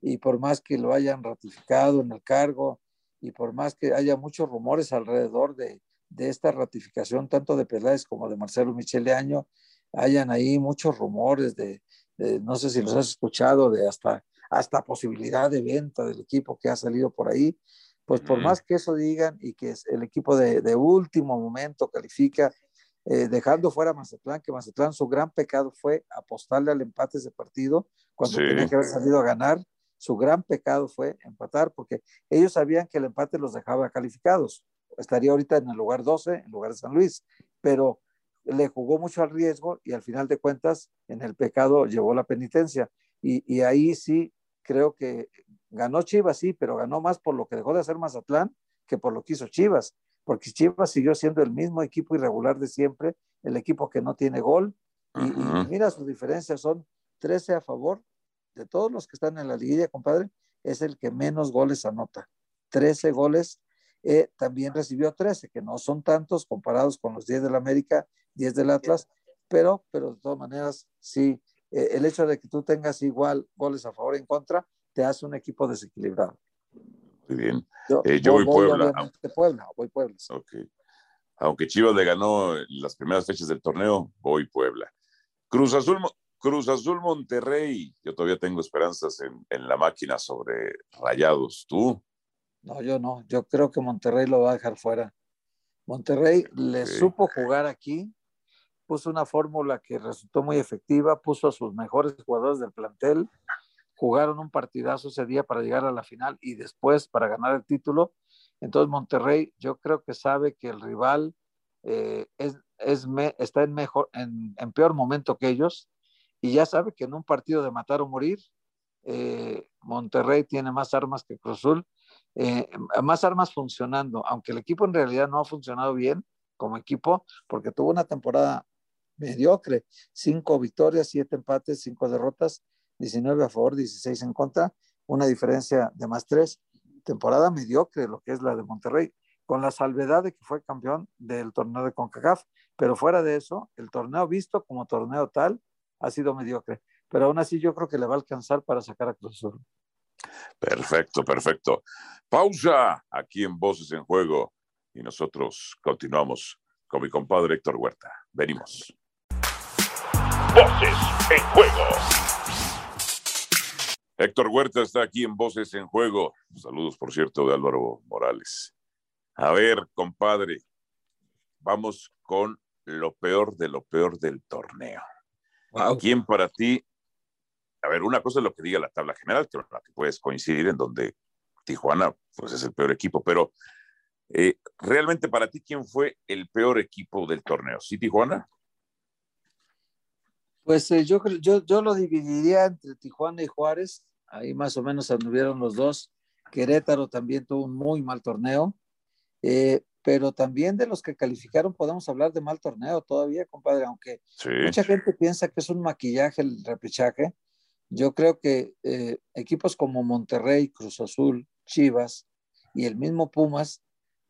y 0.00 0.18
por 0.18 0.38
más 0.38 0.60
que 0.60 0.76
lo 0.76 0.92
hayan 0.92 1.22
ratificado 1.22 2.00
en 2.00 2.12
el 2.12 2.22
cargo, 2.22 2.80
y 3.20 3.30
por 3.30 3.54
más 3.54 3.74
que 3.74 3.94
haya 3.94 4.16
muchos 4.16 4.48
rumores 4.48 4.92
alrededor 4.92 5.54
de, 5.56 5.80
de 6.10 6.28
esta 6.28 6.52
ratificación, 6.52 7.28
tanto 7.28 7.56
de 7.56 7.66
Peláez 7.66 8.04
como 8.04 8.28
de 8.28 8.36
Marcelo 8.36 8.74
Michele 8.74 9.14
Año, 9.14 9.46
hayan 9.96 10.30
ahí 10.30 10.58
muchos 10.58 10.98
rumores 10.98 11.54
de, 11.54 11.82
de, 12.16 12.40
no 12.40 12.56
sé 12.56 12.70
si 12.70 12.82
los 12.82 12.94
has 12.94 13.08
escuchado, 13.10 13.70
de 13.70 13.88
hasta, 13.88 14.24
hasta 14.50 14.84
posibilidad 14.84 15.50
de 15.50 15.62
venta 15.62 16.04
del 16.04 16.20
equipo 16.20 16.58
que 16.60 16.68
ha 16.68 16.76
salido 16.76 17.10
por 17.10 17.30
ahí 17.30 17.56
pues 18.04 18.20
por 18.20 18.40
más 18.40 18.62
que 18.62 18.74
eso 18.74 18.94
digan 18.94 19.38
y 19.40 19.54
que 19.54 19.74
el 19.86 20.02
equipo 20.02 20.36
de, 20.36 20.76
último 20.76 21.38
momento 21.38 21.88
califica, 21.88 22.52
eh, 23.06 23.28
dejando 23.28 23.70
fuera 23.70 23.92
a 23.92 23.94
Mazatlán, 23.94 24.40
que 24.40 24.52
Mazatlán 24.52 24.92
su 24.92 25.08
gran 25.08 25.30
pecado 25.30 25.72
fue 25.72 26.04
apostarle 26.10 26.70
al 26.70 26.80
empate 26.80 27.18
ese 27.18 27.30
partido 27.30 27.88
cuando 28.14 28.38
tenía 28.38 28.68
que 28.68 28.74
haber 28.74 28.86
salido 28.86 29.18
a 29.18 29.24
ganar. 29.24 29.58
Su 29.96 30.16
gran 30.16 30.42
pecado 30.42 30.86
fue 30.86 31.16
empatar 31.24 31.72
porque 31.72 32.02
ellos 32.28 32.52
sabían 32.52 32.86
que 32.88 32.98
el 32.98 33.06
empate 33.06 33.38
los 33.38 33.54
dejaba 33.54 33.88
calificados. 33.88 34.62
Estaría 34.98 35.30
ahorita 35.30 35.56
en 35.56 35.70
el 35.70 35.76
lugar 35.76 36.02
12, 36.02 36.42
en 36.44 36.50
lugar 36.50 36.72
de 36.72 36.76
San 36.76 36.92
Luis, 36.92 37.24
pero 37.60 38.00
le 38.44 38.68
jugó 38.68 38.98
mucho 38.98 39.22
al 39.22 39.30
riesgo 39.30 39.80
y 39.84 39.92
al 39.92 40.02
final 40.02 40.28
de 40.28 40.38
cuentas 40.38 40.90
en 41.08 41.22
el 41.22 41.34
pecado 41.34 41.86
llevó 41.86 42.14
la 42.14 42.24
penitencia. 42.24 42.90
Y, 43.22 43.42
y 43.52 43.62
ahí 43.62 43.94
sí 43.94 44.32
creo 44.62 44.94
que 44.94 45.28
Ganó 45.74 46.02
Chivas, 46.02 46.38
sí, 46.38 46.52
pero 46.52 46.76
ganó 46.76 47.00
más 47.00 47.18
por 47.18 47.34
lo 47.34 47.46
que 47.46 47.56
dejó 47.56 47.74
de 47.74 47.80
hacer 47.80 47.98
Mazatlán 47.98 48.54
que 48.86 48.96
por 48.96 49.12
lo 49.12 49.24
que 49.24 49.32
hizo 49.32 49.48
Chivas, 49.48 49.96
porque 50.22 50.52
Chivas 50.52 50.90
siguió 50.92 51.14
siendo 51.14 51.42
el 51.42 51.50
mismo 51.50 51.82
equipo 51.82 52.14
irregular 52.14 52.58
de 52.58 52.68
siempre, 52.68 53.16
el 53.42 53.56
equipo 53.56 53.90
que 53.90 54.00
no 54.00 54.14
tiene 54.14 54.40
gol. 54.40 54.74
Y, 55.16 55.32
mira, 55.68 55.90
sus 55.90 56.06
diferencias 56.06 56.60
son 56.60 56.86
13 57.18 57.54
a 57.54 57.60
favor 57.60 58.02
de 58.54 58.66
todos 58.66 58.92
los 58.92 59.08
que 59.08 59.16
están 59.16 59.38
en 59.38 59.48
la 59.48 59.56
liguilla, 59.56 59.88
compadre, 59.88 60.30
es 60.62 60.80
el 60.82 60.96
que 60.96 61.10
menos 61.10 61.50
goles 61.50 61.84
anota. 61.84 62.28
13 62.68 63.10
goles, 63.10 63.60
eh, 64.02 64.28
también 64.36 64.74
recibió 64.74 65.12
13, 65.12 65.48
que 65.48 65.62
no 65.62 65.78
son 65.78 66.02
tantos 66.02 66.46
comparados 66.46 66.98
con 66.98 67.14
los 67.14 67.26
10 67.26 67.42
del 67.42 67.54
América, 67.54 68.06
10 68.34 68.54
del 68.54 68.70
Atlas, 68.70 69.08
pero, 69.48 69.84
pero 69.90 70.14
de 70.14 70.20
todas 70.20 70.38
maneras, 70.38 70.88
sí, 70.98 71.40
eh, 71.70 71.88
el 71.92 72.04
hecho 72.04 72.26
de 72.26 72.38
que 72.38 72.48
tú 72.48 72.62
tengas 72.62 73.02
igual 73.02 73.46
goles 73.56 73.84
a 73.86 73.92
favor 73.92 74.14
y 74.14 74.18
en 74.18 74.26
contra, 74.26 74.66
te 74.92 75.04
hace 75.04 75.26
un 75.26 75.34
equipo 75.34 75.66
desequilibrado. 75.66 76.38
Muy 77.28 77.38
bien. 77.38 77.66
Yo, 77.88 78.02
eh, 78.04 78.20
voy, 78.24 78.44
Puebla. 78.44 79.12
Puebla, 79.34 79.66
voy 79.76 79.88
Puebla. 79.88 80.16
Aunque 81.36 81.66
Chivas 81.66 81.94
le 81.94 82.04
ganó 82.04 82.54
las 82.68 82.96
primeras 82.96 83.26
fechas 83.26 83.48
del 83.48 83.60
torneo, 83.60 84.12
voy 84.20 84.46
Puebla. 84.46 84.92
Cruz 85.48 85.74
Azul, 85.74 85.98
Cruz 86.38 86.68
Azul 86.68 87.00
Monterrey. 87.00 87.94
Yo 88.02 88.14
todavía 88.14 88.38
tengo 88.38 88.60
esperanzas 88.60 89.20
en, 89.20 89.44
en, 89.50 89.68
la 89.68 89.76
máquina 89.76 90.18
sobre 90.18 90.72
Rayados. 90.92 91.66
¿Tú? 91.68 92.02
No, 92.62 92.80
yo 92.82 92.98
no. 92.98 93.24
Yo 93.26 93.44
creo 93.44 93.70
que 93.70 93.80
Monterrey 93.80 94.26
lo 94.26 94.40
va 94.40 94.50
a 94.50 94.54
dejar 94.54 94.76
fuera. 94.76 95.14
Monterrey 95.86 96.44
le 96.54 96.86
supo 96.86 97.28
jugar 97.28 97.66
aquí, 97.66 98.14
puso 98.86 99.10
una 99.10 99.26
fórmula 99.26 99.78
que 99.78 99.98
resultó 99.98 100.42
muy 100.42 100.56
efectiva, 100.56 101.20
puso 101.20 101.48
a 101.48 101.52
sus 101.52 101.74
mejores 101.74 102.14
jugadores 102.24 102.60
del 102.60 102.72
plantel, 102.72 103.28
jugaron 103.96 104.38
un 104.38 104.50
partidazo 104.50 105.08
ese 105.08 105.26
día 105.26 105.42
para 105.44 105.62
llegar 105.62 105.84
a 105.84 105.92
la 105.92 106.02
final 106.02 106.36
y 106.40 106.54
después 106.54 107.08
para 107.08 107.28
ganar 107.28 107.54
el 107.54 107.64
título. 107.64 108.12
Entonces 108.60 108.88
Monterrey 108.88 109.52
yo 109.58 109.76
creo 109.78 110.02
que 110.02 110.14
sabe 110.14 110.54
que 110.54 110.68
el 110.68 110.80
rival 110.80 111.34
eh, 111.82 112.26
es, 112.38 112.58
es 112.78 113.06
está 113.38 113.62
en, 113.62 113.74
mejor, 113.74 114.08
en, 114.12 114.54
en, 114.58 114.72
peor 114.72 114.94
momento 114.94 115.36
que 115.36 115.48
ellos 115.48 115.88
y 116.40 116.52
ya 116.52 116.66
sabe 116.66 116.92
que 116.92 117.04
en 117.04 117.14
un 117.14 117.24
partido 117.24 117.62
de 117.62 117.70
matar 117.70 118.02
o 118.02 118.08
morir, 118.08 118.38
eh, 119.04 119.66
Monterrey 119.82 120.44
tiene 120.44 120.72
más 120.72 120.94
armas 120.94 121.24
que 121.24 121.38
Cruzul, 121.38 121.86
eh, 122.34 122.68
más 123.02 123.22
armas 123.24 123.52
funcionando, 123.52 124.26
aunque 124.26 124.52
el 124.52 124.58
equipo 124.58 124.84
en 124.84 124.94
realidad 124.94 125.28
no 125.28 125.40
ha 125.40 125.44
funcionado 125.44 125.94
bien 125.94 126.24
como 126.56 126.76
equipo 126.76 127.24
porque 127.46 127.72
tuvo 127.72 127.90
una 127.90 128.04
temporada 128.04 128.64
mediocre, 129.16 129.84
cinco 130.12 130.58
victorias, 130.58 131.08
siete 131.08 131.36
empates, 131.36 131.82
cinco 131.82 132.08
derrotas, 132.08 132.62
19 132.98 133.44
a 133.44 133.48
favor, 133.48 133.74
16 133.74 134.22
en 134.22 134.32
contra, 134.32 134.72
una 135.06 135.26
diferencia 135.26 135.90
de 135.94 136.06
más 136.06 136.26
tres. 136.26 136.60
Temporada 137.04 137.50
mediocre, 137.50 138.08
lo 138.08 138.20
que 138.20 138.32
es 138.32 138.42
la 138.42 138.56
de 138.56 138.62
Monterrey, 138.62 139.12
con 139.46 139.60
la 139.60 139.70
salvedad 139.70 140.22
de 140.22 140.32
que 140.32 140.42
fue 140.42 140.62
campeón 140.62 141.08
del 141.18 141.52
torneo 141.52 141.84
de 141.84 141.92
CONCACAF, 141.92 142.44
pero 142.76 142.96
fuera 142.96 143.22
de 143.22 143.36
eso, 143.36 143.70
el 143.76 143.90
torneo 143.90 144.26
visto 144.26 144.64
como 144.64 144.86
torneo 144.86 145.28
tal 145.28 145.60
ha 146.00 146.10
sido 146.10 146.34
mediocre, 146.34 146.82
pero 147.08 147.26
aún 147.26 147.38
así 147.38 147.60
yo 147.60 147.74
creo 147.74 147.88
que 147.88 147.98
le 147.98 148.06
va 148.06 148.14
a 148.14 148.18
alcanzar 148.18 148.62
para 148.62 148.80
sacar 148.80 149.08
a 149.08 149.14
Cruz 149.14 149.36
Azul. 149.36 149.60
Perfecto, 150.58 151.22
perfecto. 151.22 151.82
Pausa 152.28 153.04
aquí 153.10 153.44
en 153.44 153.58
Voces 153.58 153.92
en 153.92 154.04
Juego 154.04 154.52
y 154.94 155.02
nosotros 155.02 155.76
continuamos 155.80 156.58
con 156.86 157.02
mi 157.02 157.10
compadre 157.10 157.56
Héctor 157.56 157.76
Huerta. 157.76 158.10
Venimos. 158.32 158.94
Voces 160.54 160.96
en 161.32 161.42
Juego. 161.50 161.84
Héctor 164.16 164.48
Huerta 164.52 164.82
está 164.82 165.02
aquí 165.02 165.24
en 165.24 165.36
Voces 165.36 165.74
en 165.74 165.88
Juego. 165.88 166.32
Saludos, 166.54 166.96
por 166.96 167.12
cierto, 167.12 167.48
de 167.48 167.54
Álvaro 167.54 168.02
Morales. 168.04 168.72
A 169.34 169.50
ver, 169.50 169.88
compadre, 169.94 170.58
vamos 171.58 172.12
con 172.22 172.56
lo 172.84 173.14
peor 173.14 173.56
de 173.56 173.66
lo 173.66 173.82
peor 173.82 174.16
del 174.20 174.44
torneo. 174.44 175.02
¿Quién 175.98 176.24
para 176.24 176.48
ti? 176.48 176.86
A 177.82 177.88
ver, 177.88 178.04
una 178.04 178.22
cosa 178.22 178.38
es 178.38 178.44
lo 178.44 178.54
que 178.54 178.62
diga 178.62 178.78
la 178.78 178.90
tabla 178.90 179.14
general, 179.14 179.48
que, 179.48 179.58
la 179.58 179.80
que 179.84 179.92
puedes 179.92 180.20
coincidir 180.20 180.68
en 180.68 180.76
donde 180.76 181.16
Tijuana, 181.64 182.14
pues 182.36 182.52
es 182.52 182.62
el 182.62 182.72
peor 182.72 182.92
equipo, 182.92 183.24
pero 183.24 183.52
eh, 184.28 184.56
realmente 184.78 185.28
para 185.28 185.50
ti, 185.50 185.60
¿quién 185.60 185.84
fue 185.84 186.16
el 186.28 186.48
peor 186.48 186.78
equipo 186.78 187.26
del 187.26 187.42
torneo? 187.42 187.80
¿Sí, 187.80 187.98
Tijuana? 187.98 188.48
Pues 190.64 190.90
eh, 190.90 191.04
yo, 191.04 191.22
yo, 191.40 191.64
yo 191.64 191.82
lo 191.82 191.94
dividiría 191.94 192.64
entre 192.64 192.94
Tijuana 192.94 193.42
y 193.42 193.46
Juárez, 193.46 194.02
ahí 194.26 194.54
más 194.54 194.76
o 194.78 194.82
menos 194.82 195.10
anduvieron 195.10 195.60
los 195.60 195.76
dos. 195.76 196.10
Querétaro 196.50 197.08
también 197.08 197.44
tuvo 197.44 197.64
un 197.64 197.76
muy 197.76 198.02
mal 198.02 198.22
torneo, 198.22 198.74
eh, 199.42 199.82
pero 200.02 200.32
también 200.32 200.78
de 200.78 200.86
los 200.86 201.02
que 201.02 201.16
calificaron 201.16 201.74
podemos 201.74 202.08
hablar 202.08 202.32
de 202.32 202.40
mal 202.40 202.60
torneo 202.60 203.02
todavía, 203.02 203.44
compadre, 203.44 203.84
aunque 203.84 204.22
mucha 204.64 204.84
gente 204.84 205.12
piensa 205.12 205.48
que 205.48 205.60
es 205.60 205.68
un 205.68 205.82
maquillaje 205.82 206.40
el 206.40 206.64
repechaje. 206.64 207.34
Yo 207.90 208.14
creo 208.14 208.40
que 208.40 208.72
equipos 209.34 209.76
como 209.76 210.02
Monterrey, 210.02 210.68
Cruz 210.70 211.00
Azul, 211.00 211.46
Chivas 211.66 212.26
y 212.74 212.86
el 212.86 212.96
mismo 212.96 213.30
Pumas 213.30 213.82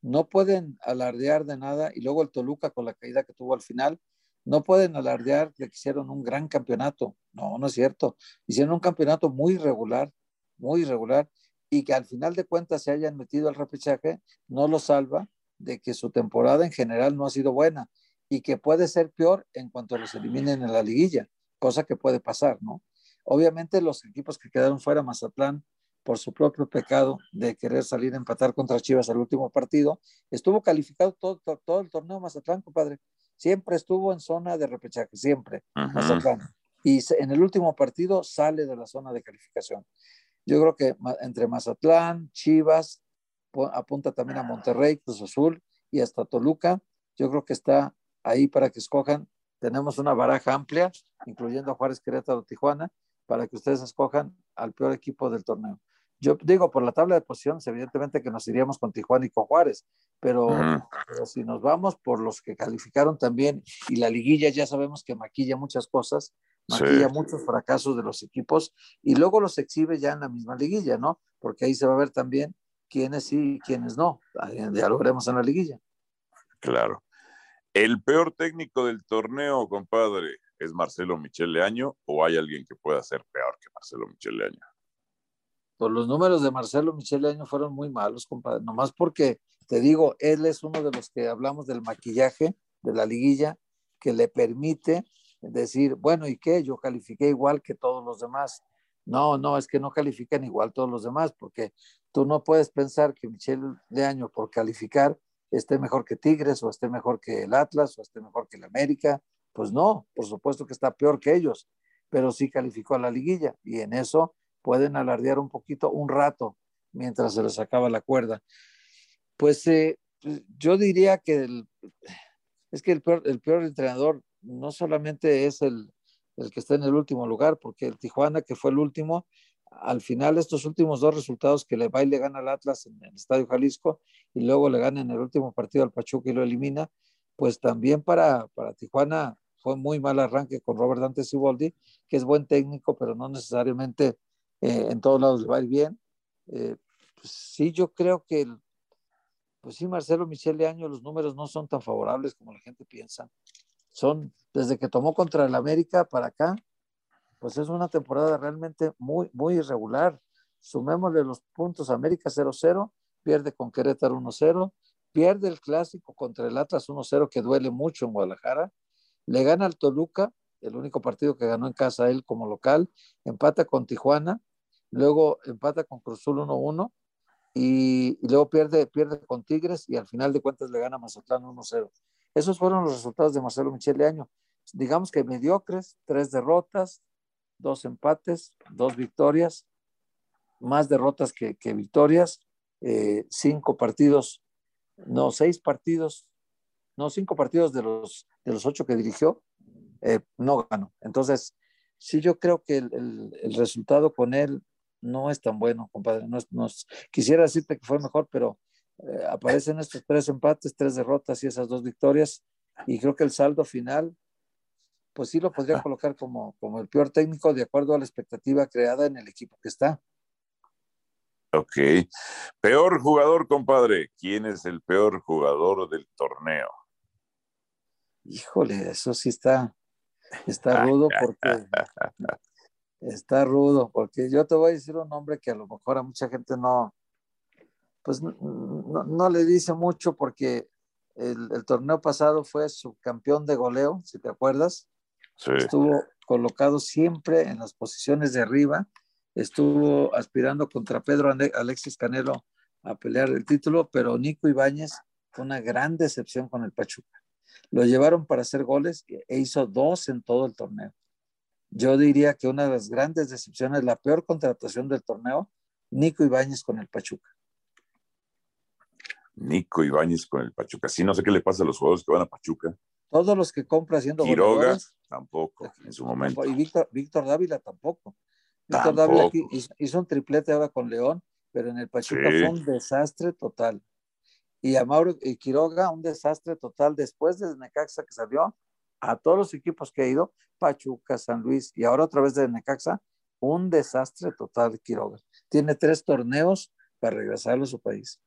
no 0.02 0.28
pueden 0.28 0.78
alardear 0.82 1.46
de 1.46 1.56
nada 1.56 1.90
y 1.94 2.02
luego 2.02 2.22
el 2.22 2.30
Toluca 2.30 2.70
con 2.70 2.84
la 2.84 2.94
caída 2.94 3.22
que 3.24 3.32
tuvo 3.32 3.54
al 3.54 3.62
final, 3.62 4.00
no 4.44 4.62
pueden 4.62 4.96
alardear 4.96 5.52
de 5.54 5.68
que 5.68 5.74
hicieron 5.74 6.10
un 6.10 6.22
gran 6.22 6.48
campeonato. 6.48 7.16
No, 7.32 7.58
no 7.58 7.66
es 7.66 7.72
cierto. 7.72 8.16
Hicieron 8.46 8.74
un 8.74 8.80
campeonato 8.80 9.30
muy 9.30 9.54
irregular, 9.54 10.12
muy 10.58 10.82
irregular 10.82 11.28
y 11.70 11.84
que 11.84 11.94
al 11.94 12.04
final 12.04 12.34
de 12.34 12.44
cuentas 12.44 12.82
se 12.82 12.90
hayan 12.90 13.16
metido 13.16 13.48
al 13.48 13.54
repechaje 13.54 14.20
no 14.46 14.68
lo 14.68 14.78
salva 14.78 15.28
de 15.58 15.80
que 15.80 15.94
su 15.94 16.10
temporada 16.10 16.64
en 16.64 16.72
general 16.72 17.16
no 17.16 17.26
ha 17.26 17.30
sido 17.30 17.52
buena 17.52 17.88
y 18.28 18.40
que 18.42 18.56
puede 18.56 18.88
ser 18.88 19.10
peor 19.10 19.46
en 19.54 19.70
cuanto 19.70 19.96
los 19.98 20.14
eliminen 20.14 20.62
en 20.62 20.72
la 20.72 20.82
liguilla, 20.82 21.28
cosa 21.58 21.84
que 21.84 21.96
puede 21.96 22.20
pasar, 22.20 22.58
¿no? 22.60 22.82
Obviamente 23.24 23.80
los 23.80 24.04
equipos 24.04 24.38
que 24.38 24.50
quedaron 24.50 24.80
fuera, 24.80 25.02
Mazatlán, 25.02 25.64
por 26.02 26.18
su 26.18 26.32
propio 26.32 26.68
pecado 26.68 27.18
de 27.32 27.56
querer 27.56 27.82
salir 27.82 28.12
a 28.12 28.18
empatar 28.18 28.54
contra 28.54 28.78
Chivas 28.78 29.08
al 29.08 29.16
último 29.16 29.48
partido, 29.50 30.00
estuvo 30.30 30.62
calificado 30.62 31.12
todo, 31.12 31.40
todo, 31.64 31.80
el 31.80 31.90
torneo 31.90 32.20
Mazatlán, 32.20 32.60
compadre. 32.60 32.98
Siempre 33.36 33.76
estuvo 33.76 34.12
en 34.12 34.20
zona 34.20 34.56
de 34.56 34.66
repechaje, 34.66 35.16
siempre, 35.16 35.64
Mazatlán. 35.74 36.40
Y 36.82 37.00
en 37.18 37.30
el 37.30 37.42
último 37.42 37.74
partido 37.74 38.22
sale 38.22 38.66
de 38.66 38.76
la 38.76 38.86
zona 38.86 39.12
de 39.12 39.22
calificación. 39.22 39.84
Yo 40.46 40.60
creo 40.60 40.76
que 40.76 40.96
entre 41.22 41.46
Mazatlán, 41.46 42.30
Chivas, 42.32 43.02
apunta 43.72 44.12
también 44.12 44.38
a 44.38 44.42
Monterrey, 44.42 44.98
Cruz 44.98 45.22
Azul 45.22 45.62
y 45.90 46.00
hasta 46.00 46.24
Toluca. 46.24 46.80
Yo 47.16 47.30
creo 47.30 47.44
que 47.44 47.52
está 47.52 47.94
ahí 48.22 48.48
para 48.48 48.70
que 48.70 48.80
escojan. 48.80 49.28
Tenemos 49.60 49.98
una 49.98 50.12
baraja 50.12 50.52
amplia, 50.52 50.92
incluyendo 51.26 51.70
a 51.70 51.74
Juárez, 51.74 52.00
Querétaro, 52.00 52.42
Tijuana, 52.42 52.90
para 53.26 53.46
que 53.46 53.56
ustedes 53.56 53.80
escojan 53.80 54.36
al 54.54 54.72
peor 54.72 54.92
equipo 54.92 55.30
del 55.30 55.44
torneo. 55.44 55.80
Yo 56.20 56.36
digo, 56.42 56.70
por 56.70 56.82
la 56.82 56.92
tabla 56.92 57.16
de 57.16 57.20
posiciones, 57.20 57.66
evidentemente 57.66 58.22
que 58.22 58.30
nos 58.30 58.48
iríamos 58.48 58.78
con 58.78 58.92
Tijuana 58.92 59.26
y 59.26 59.30
con 59.30 59.44
Juárez, 59.44 59.86
pero, 60.20 60.48
si 61.26 61.44
nos 61.44 61.60
vamos 61.60 61.96
por 61.96 62.20
los 62.20 62.40
que 62.40 62.56
calificaron 62.56 63.18
también, 63.18 63.62
y 63.88 63.96
la 63.96 64.08
liguilla 64.08 64.48
ya 64.48 64.66
sabemos 64.66 65.04
que 65.04 65.14
maquilla 65.14 65.56
muchas 65.56 65.86
cosas, 65.86 66.34
maquilla 66.68 67.08
muchos 67.08 67.44
fracasos 67.44 67.96
de 67.96 68.02
los 68.02 68.22
equipos, 68.22 68.74
y 69.02 69.16
luego 69.16 69.40
los 69.40 69.58
exhibe 69.58 69.98
ya 69.98 70.12
en 70.12 70.20
la 70.20 70.28
misma 70.28 70.56
liguilla, 70.56 70.96
¿no? 70.96 71.20
Porque 71.38 71.66
ahí 71.66 71.74
se 71.74 71.86
va 71.86 71.94
a 71.94 71.98
ver 71.98 72.10
también 72.10 72.54
quiénes 72.88 73.24
sí 73.24 73.56
y 73.56 73.60
quiénes 73.60 73.98
no. 73.98 74.20
Ya 74.72 74.88
lo 74.88 74.98
veremos 74.98 75.28
en 75.28 75.34
la 75.34 75.42
liguilla. 75.42 75.78
Claro. 76.60 77.02
El 77.74 78.00
peor 78.02 78.32
técnico 78.32 78.86
del 78.86 79.04
torneo, 79.04 79.68
compadre, 79.68 80.38
¿es 80.58 80.72
Marcelo 80.72 81.18
Michele 81.18 81.62
Año 81.62 81.96
o 82.06 82.24
hay 82.24 82.36
alguien 82.36 82.64
que 82.64 82.76
pueda 82.76 83.02
ser 83.02 83.24
peor 83.32 83.58
que 83.60 83.68
Marcelo 83.74 84.06
Michele 84.06 84.46
Año? 84.46 84.60
Pues 85.76 85.92
los 85.92 86.06
números 86.06 86.42
de 86.42 86.50
Marcelo 86.50 86.92
Michele 86.94 87.30
Año 87.30 87.46
fueron 87.46 87.74
muy 87.74 87.90
malos, 87.90 88.26
compadre, 88.26 88.62
nomás 88.62 88.92
porque 88.92 89.40
te 89.66 89.80
digo, 89.80 90.14
él 90.18 90.46
es 90.46 90.62
uno 90.62 90.82
de 90.82 90.90
los 90.90 91.10
que 91.10 91.28
hablamos 91.28 91.66
del 91.66 91.82
maquillaje 91.82 92.56
de 92.82 92.92
la 92.92 93.06
liguilla 93.06 93.56
que 93.98 94.12
le 94.12 94.28
permite 94.28 95.04
decir, 95.40 95.94
bueno, 95.94 96.28
¿y 96.28 96.36
qué? 96.36 96.62
Yo 96.62 96.76
califiqué 96.76 97.28
igual 97.28 97.62
que 97.62 97.74
todos 97.74 98.04
los 98.04 98.20
demás. 98.20 98.62
No, 99.06 99.36
no, 99.38 99.58
es 99.58 99.66
que 99.66 99.80
no 99.80 99.90
califican 99.90 100.44
igual 100.44 100.72
todos 100.72 100.90
los 100.90 101.02
demás, 101.02 101.32
porque 101.38 101.72
tú 102.12 102.24
no 102.24 102.42
puedes 102.42 102.70
pensar 102.70 103.14
que 103.14 103.28
Michelle 103.28 103.74
de 103.88 104.04
Año 104.04 104.28
por 104.28 104.50
calificar 104.50 105.18
esté 105.50 105.78
mejor 105.78 106.04
que 106.04 106.16
Tigres 106.16 106.62
o 106.62 106.70
esté 106.70 106.88
mejor 106.88 107.20
que 107.20 107.44
el 107.44 107.54
Atlas 107.54 107.98
o 107.98 108.02
esté 108.02 108.20
mejor 108.20 108.48
que 108.48 108.56
el 108.56 108.64
América. 108.64 109.22
Pues 109.52 109.72
no, 109.72 110.06
por 110.14 110.26
supuesto 110.26 110.66
que 110.66 110.72
está 110.72 110.90
peor 110.90 111.20
que 111.20 111.34
ellos, 111.34 111.68
pero 112.08 112.32
sí 112.32 112.50
calificó 112.50 112.94
a 112.94 112.98
la 112.98 113.10
liguilla 113.10 113.54
y 113.62 113.80
en 113.80 113.92
eso 113.92 114.34
pueden 114.64 114.96
alardear 114.96 115.38
un 115.38 115.50
poquito, 115.50 115.90
un 115.90 116.08
rato, 116.08 116.56
mientras 116.92 117.34
se 117.34 117.42
les 117.42 117.58
acaba 117.58 117.90
la 117.90 118.00
cuerda. 118.00 118.42
Pues 119.36 119.66
eh, 119.66 119.98
yo 120.58 120.78
diría 120.78 121.18
que 121.18 121.64
es 122.72 122.82
que 122.82 122.92
el 122.92 123.02
peor, 123.02 123.62
entrenador 123.62 124.22
no 124.40 124.72
solamente 124.72 125.44
es 125.44 125.60
el, 125.60 125.92
el 126.38 126.50
que 126.50 126.60
está 126.60 126.76
en 126.76 126.82
el 126.82 126.94
último 126.94 127.26
lugar, 127.26 127.58
porque 127.58 127.86
el 127.86 127.98
Tijuana, 127.98 128.40
que 128.40 128.56
fue 128.56 128.70
el 128.70 128.78
último, 128.78 129.26
al 129.70 130.00
final 130.00 130.38
estos 130.38 130.64
últimos 130.64 131.00
dos 131.00 131.14
resultados 131.14 131.66
que 131.66 131.76
le 131.76 131.88
va 131.88 132.02
y 132.02 132.06
le 132.06 132.18
gana 132.18 132.38
al 132.38 132.48
Atlas 132.48 132.86
en 132.86 132.98
el 133.04 133.14
Estadio 133.14 133.46
Jalisco 133.46 134.00
y 134.32 134.46
luego 134.46 134.70
le 134.70 134.78
gana 134.78 135.02
en 135.02 135.10
el 135.10 135.18
último 135.18 135.52
partido 135.52 135.84
al 135.84 135.92
Pachuca 135.92 136.30
y 136.30 136.32
lo 136.32 136.42
elimina, 136.42 136.90
pues 137.36 137.60
también 137.60 138.02
para, 138.02 138.46
para 138.54 138.72
Tijuana 138.72 139.36
fue 139.56 139.76
muy 139.76 140.00
mal 140.00 140.18
arranque 140.18 140.60
con 140.60 140.76
Robert 140.76 141.02
Dante 141.02 141.22
Siboldi, 141.22 141.74
que 142.08 142.16
es 142.16 142.24
buen 142.24 142.46
técnico, 142.46 142.96
pero 142.96 143.14
no 143.14 143.28
necesariamente 143.28 144.16
eh, 144.64 144.88
en 144.90 145.00
todos 145.02 145.20
lados 145.20 145.42
le 145.42 145.46
va 145.46 145.56
a 145.58 145.60
ir 145.60 145.68
bien. 145.68 146.00
Eh, 146.46 146.76
pues 147.16 147.30
sí, 147.30 147.70
yo 147.70 147.92
creo 147.92 148.24
que, 148.26 148.46
pues 149.60 149.76
sí, 149.76 149.86
Marcelo 149.86 150.26
Michele 150.26 150.66
Año, 150.66 150.88
los 150.88 151.02
números 151.02 151.36
no 151.36 151.46
son 151.46 151.68
tan 151.68 151.82
favorables 151.82 152.34
como 152.34 152.50
la 152.54 152.60
gente 152.60 152.86
piensa. 152.86 153.28
Son, 153.90 154.32
desde 154.54 154.78
que 154.78 154.88
tomó 154.88 155.12
contra 155.12 155.44
el 155.44 155.54
América 155.54 156.06
para 156.06 156.28
acá, 156.28 156.56
pues 157.38 157.58
es 157.58 157.68
una 157.68 157.88
temporada 157.88 158.38
realmente 158.38 158.92
muy, 158.98 159.28
muy 159.34 159.56
irregular. 159.56 160.18
Sumémosle 160.60 161.24
los 161.24 161.42
puntos, 161.52 161.90
América 161.90 162.30
0-0, 162.30 162.90
pierde 163.22 163.52
con 163.52 163.70
Querétaro 163.70 164.16
1-0, 164.16 164.72
pierde 165.12 165.48
el 165.48 165.60
clásico 165.60 166.14
contra 166.14 166.48
el 166.48 166.56
Atlas 166.56 166.88
1-0, 166.88 167.28
que 167.28 167.42
duele 167.42 167.70
mucho 167.70 168.06
en 168.06 168.14
Guadalajara, 168.14 168.72
le 169.26 169.44
gana 169.44 169.66
al 169.66 169.76
Toluca, 169.76 170.32
el 170.62 170.74
único 170.74 171.02
partido 171.02 171.36
que 171.36 171.46
ganó 171.46 171.66
en 171.66 171.74
casa 171.74 172.08
él 172.08 172.24
como 172.24 172.48
local, 172.48 172.90
empata 173.24 173.66
con 173.66 173.84
Tijuana, 173.84 174.40
luego 174.94 175.38
empata 175.44 175.84
con 175.84 176.00
Cruzul 176.00 176.38
1-1 176.38 176.90
y, 177.52 178.18
luego 178.26 178.48
pierde, 178.48 178.86
pierde 178.86 179.24
con 179.26 179.42
Tigres 179.42 179.88
y 179.88 179.96
al 179.96 180.06
final 180.06 180.32
de 180.32 180.40
cuentas 180.40 180.70
le 180.70 180.80
gana 180.80 180.98
Mazatlán 180.98 181.42
1-0. 181.42 181.90
Esos 182.34 182.58
fueron 182.58 182.84
los 182.84 182.94
resultados 182.94 183.34
de 183.34 183.40
Marcelo 183.40 183.72
Michele 183.72 184.06
Año. 184.06 184.28
Digamos 184.72 185.10
que 185.10 185.24
mediocres, 185.24 185.96
tres 186.04 186.30
derrotas, 186.30 187.02
dos 187.58 187.84
empates, 187.84 188.54
dos 188.70 188.96
victorias, 188.96 189.66
más 190.60 190.88
derrotas 190.88 191.32
que, 191.32 191.56
victorias, 191.74 192.40
eh, 192.80 193.26
cinco 193.30 193.76
partidos, 193.76 194.42
no, 194.96 195.30
seis 195.30 195.58
partidos, 195.58 196.26
no, 196.96 197.10
cinco 197.10 197.36
partidos 197.36 197.72
de 197.72 197.82
los, 197.82 198.26
de 198.44 198.52
los 198.52 198.64
ocho 198.66 198.86
que 198.86 198.96
dirigió, 198.96 199.42
eh, 200.02 200.20
no 200.38 200.66
ganó. 200.70 200.92
Entonces, 201.00 201.54
sí, 201.98 202.20
yo 202.20 202.38
creo 202.38 202.62
que 202.62 202.78
el, 202.78 203.32
el, 203.42 203.54
resultado 203.54 204.14
con 204.14 204.34
él 204.34 204.62
no 205.04 205.30
es 205.30 205.40
tan 205.40 205.58
bueno, 205.58 205.88
compadre. 205.92 206.26
No, 206.28 206.68
quisiera 207.10 207.42
decirte 207.42 207.78
que 207.78 207.86
fue 207.86 207.98
mejor, 207.98 208.28
pero 208.30 208.58
eh, 208.98 209.24
aparecen 209.28 209.78
estos 209.78 210.04
tres 210.06 210.28
empates, 210.28 210.74
tres 210.76 210.94
derrotas 210.94 211.42
y 211.44 211.46
esas 211.46 211.68
dos 211.68 211.82
victorias. 211.82 212.44
Y 212.86 212.98
creo 212.98 213.14
que 213.14 213.24
el 213.24 213.30
saldo 213.30 213.64
final, 213.64 214.16
pues 215.12 215.30
sí 215.30 215.40
lo 215.40 215.52
podría 215.52 215.80
colocar 215.82 216.16
como, 216.16 216.56
como 216.58 216.80
el 216.80 216.88
peor 216.88 217.10
técnico 217.10 217.54
de 217.54 217.62
acuerdo 217.62 217.94
a 217.94 217.98
la 217.98 218.04
expectativa 218.04 218.66
creada 218.66 219.06
en 219.06 219.16
el 219.16 219.28
equipo 219.28 219.58
que 219.62 219.68
está. 219.68 220.00
Ok. 221.52 221.76
Peor 222.60 223.00
jugador, 223.00 223.46
compadre. 223.46 224.10
¿Quién 224.18 224.46
es 224.46 224.64
el 224.64 224.80
peor 224.80 225.20
jugador 225.20 225.88
del 225.88 226.08
torneo? 226.16 226.68
Híjole, 228.24 228.90
eso 228.90 229.14
sí 229.14 229.28
está, 229.28 229.76
Está 230.46 230.84
rudo 230.84 231.08
porque 231.20 231.66
está 233.08 233.44
rudo 233.44 233.90
porque 233.90 234.30
yo 234.30 234.46
te 234.46 234.54
voy 234.54 234.70
a 234.70 234.74
decir 234.74 234.96
un 234.96 235.08
nombre 235.08 235.38
que 235.38 235.50
a 235.50 235.54
lo 235.54 235.66
mejor 235.66 235.98
a 235.98 236.02
mucha 236.02 236.28
gente 236.28 236.56
no, 236.56 236.94
pues 238.02 238.22
no, 238.22 239.30
le 239.30 239.44
dice 239.44 239.72
mucho 239.72 240.14
porque 240.14 240.68
el, 241.14 241.64
torneo 241.66 242.00
pasado 242.00 242.44
fue 242.44 242.68
subcampeón 242.68 243.46
de 243.46 243.56
goleo, 243.56 244.02
si 244.04 244.18
te 244.18 244.28
acuerdas. 244.28 244.88
Estuvo 245.56 246.04
colocado 246.26 246.78
siempre 246.78 247.42
en 247.42 247.58
las 247.58 247.74
posiciones 247.74 248.32
de 248.32 248.42
arriba, 248.42 248.88
estuvo 249.34 250.14
aspirando 250.14 250.68
contra 250.68 251.02
Pedro 251.02 251.32
Alexis 251.54 251.96
Canelo 251.96 252.44
a 252.82 252.94
pelear 252.94 253.30
el 253.30 253.44
título, 253.44 253.88
pero 253.90 254.16
Nico 254.18 254.48
Ibáñez 254.48 254.92
fue 255.32 255.44
una 255.44 255.60
gran 255.60 255.96
decepción 255.96 256.48
con 256.48 256.62
el 256.62 256.72
Pachuca. 256.72 257.22
Lo 257.70 257.84
llevaron 257.84 258.26
para 258.26 258.42
hacer 258.42 258.64
goles 258.64 259.04
e 259.08 259.38
hizo 259.38 259.66
dos 259.66 260.08
en 260.08 260.22
todo 260.22 260.46
el 260.46 260.54
torneo. 260.54 260.92
Yo 261.76 261.96
diría 261.98 262.34
que 262.34 262.46
una 262.46 262.64
de 262.64 262.70
las 262.70 262.88
grandes 262.88 263.30
decepciones, 263.30 263.82
la 263.82 263.96
peor 263.96 264.24
contratación 264.24 264.88
del 264.88 265.02
torneo, 265.02 265.50
Nico 265.90 266.22
Ibáñez 266.22 266.62
con 266.62 266.78
el 266.78 266.86
Pachuca. 266.86 267.28
Nico 269.34 269.82
Ibáñez 269.82 270.24
con 270.26 270.42
el 270.42 270.52
Pachuca. 270.52 270.88
Sí, 270.88 271.02
no 271.02 271.14
sé 271.14 271.24
qué 271.24 271.32
le 271.32 271.40
pasa 271.40 271.64
a 271.64 271.66
los 271.66 271.76
jugadores 271.76 272.04
que 272.04 272.12
van 272.12 272.22
a 272.22 272.26
Pachuca. 272.26 272.78
Todos 273.10 273.36
los 273.36 273.50
que 273.50 273.66
compra 273.66 273.98
haciendo 273.98 274.22
Quiroga 274.22 274.78
tampoco, 275.08 275.72
en 275.84 275.92
su 275.92 276.04
momento. 276.04 276.44
Y 276.44 276.54
Víctor, 276.54 276.88
Víctor 276.92 277.26
Dávila 277.26 277.58
tampoco. 277.58 278.14
Víctor 278.68 278.94
Dávila 278.94 279.30
hizo, 279.78 279.98
un 279.98 280.06
triplete 280.06 280.52
ahora 280.52 280.68
con 280.68 280.88
León, 280.88 281.24
pero 281.50 281.70
en 281.70 281.78
el 281.78 281.88
Pachuca 281.88 282.22
fue 282.22 282.50
un 282.50 282.64
desastre 282.64 283.32
total. 283.32 283.82
Y 284.62 284.76
a 284.76 284.84
Mauro 284.84 285.16
y 285.20 285.36
Quiroga, 285.36 285.90
un 285.90 286.02
desastre 286.02 286.54
total 286.54 286.94
después 286.94 287.40
de 287.40 287.56
Necaxa 287.56 288.04
que 288.04 288.12
salió 288.12 288.56
a 289.10 289.16
todos 289.16 289.36
los 289.36 289.54
equipos 289.54 289.92
que 289.92 290.02
ha 290.02 290.08
ido, 290.08 290.32
Pachuca, 290.58 291.18
San 291.18 291.42
Luis 291.42 291.72
y 291.74 291.84
ahora 291.84 292.04
otra 292.04 292.22
vez 292.22 292.34
de 292.34 292.48
Necaxa, 292.48 293.00
un 293.40 293.68
desastre 293.68 294.32
total 294.32 294.80
Quiroga. 294.80 295.18
Tiene 295.48 295.74
tres 295.74 296.04
torneos 296.04 296.72
para 296.98 297.16
regresar 297.16 297.60
a 297.60 297.66
su 297.66 297.80
país. 297.80 298.20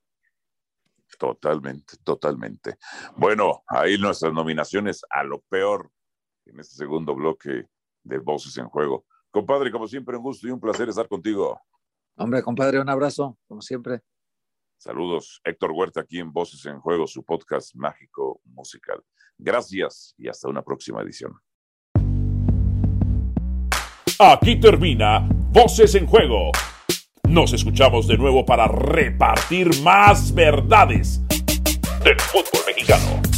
Totalmente, 1.17 1.97
totalmente. 2.03 2.77
Bueno, 3.15 3.63
ahí 3.67 3.97
nuestras 3.97 4.33
nominaciones 4.33 5.01
a 5.09 5.23
lo 5.23 5.39
peor 5.41 5.89
en 6.45 6.59
este 6.59 6.75
segundo 6.75 7.15
bloque 7.15 7.67
de 8.03 8.17
Voces 8.19 8.57
en 8.57 8.67
Juego. 8.67 9.05
Compadre, 9.31 9.71
como 9.71 9.87
siempre, 9.87 10.17
un 10.17 10.23
gusto 10.23 10.47
y 10.47 10.51
un 10.51 10.59
placer 10.59 10.89
estar 10.89 11.07
contigo. 11.07 11.59
Hombre, 12.17 12.43
compadre, 12.43 12.79
un 12.79 12.89
abrazo, 12.89 13.37
como 13.47 13.61
siempre. 13.61 14.01
Saludos, 14.77 15.41
Héctor 15.43 15.71
Huerta 15.71 16.01
aquí 16.01 16.19
en 16.19 16.31
Voces 16.31 16.65
en 16.65 16.79
Juego, 16.79 17.07
su 17.07 17.23
podcast 17.23 17.73
mágico 17.75 18.41
musical. 18.43 19.03
Gracias 19.37 20.15
y 20.17 20.27
hasta 20.27 20.47
una 20.47 20.61
próxima 20.61 21.01
edición. 21.01 21.33
Aquí 24.19 24.59
termina 24.59 25.27
Voces 25.51 25.95
en 25.95 26.07
Juego 26.07 26.51
nos 27.27 27.51
escuchamos 27.51 28.07
de 28.07 28.17
nuevo 28.17 28.45
para 28.45 28.67
repartir 28.67 29.81
más 29.81 30.33
verdades 30.33 31.21
del 32.03 32.19
fútbol 32.19 32.61
mexicano. 32.65 33.36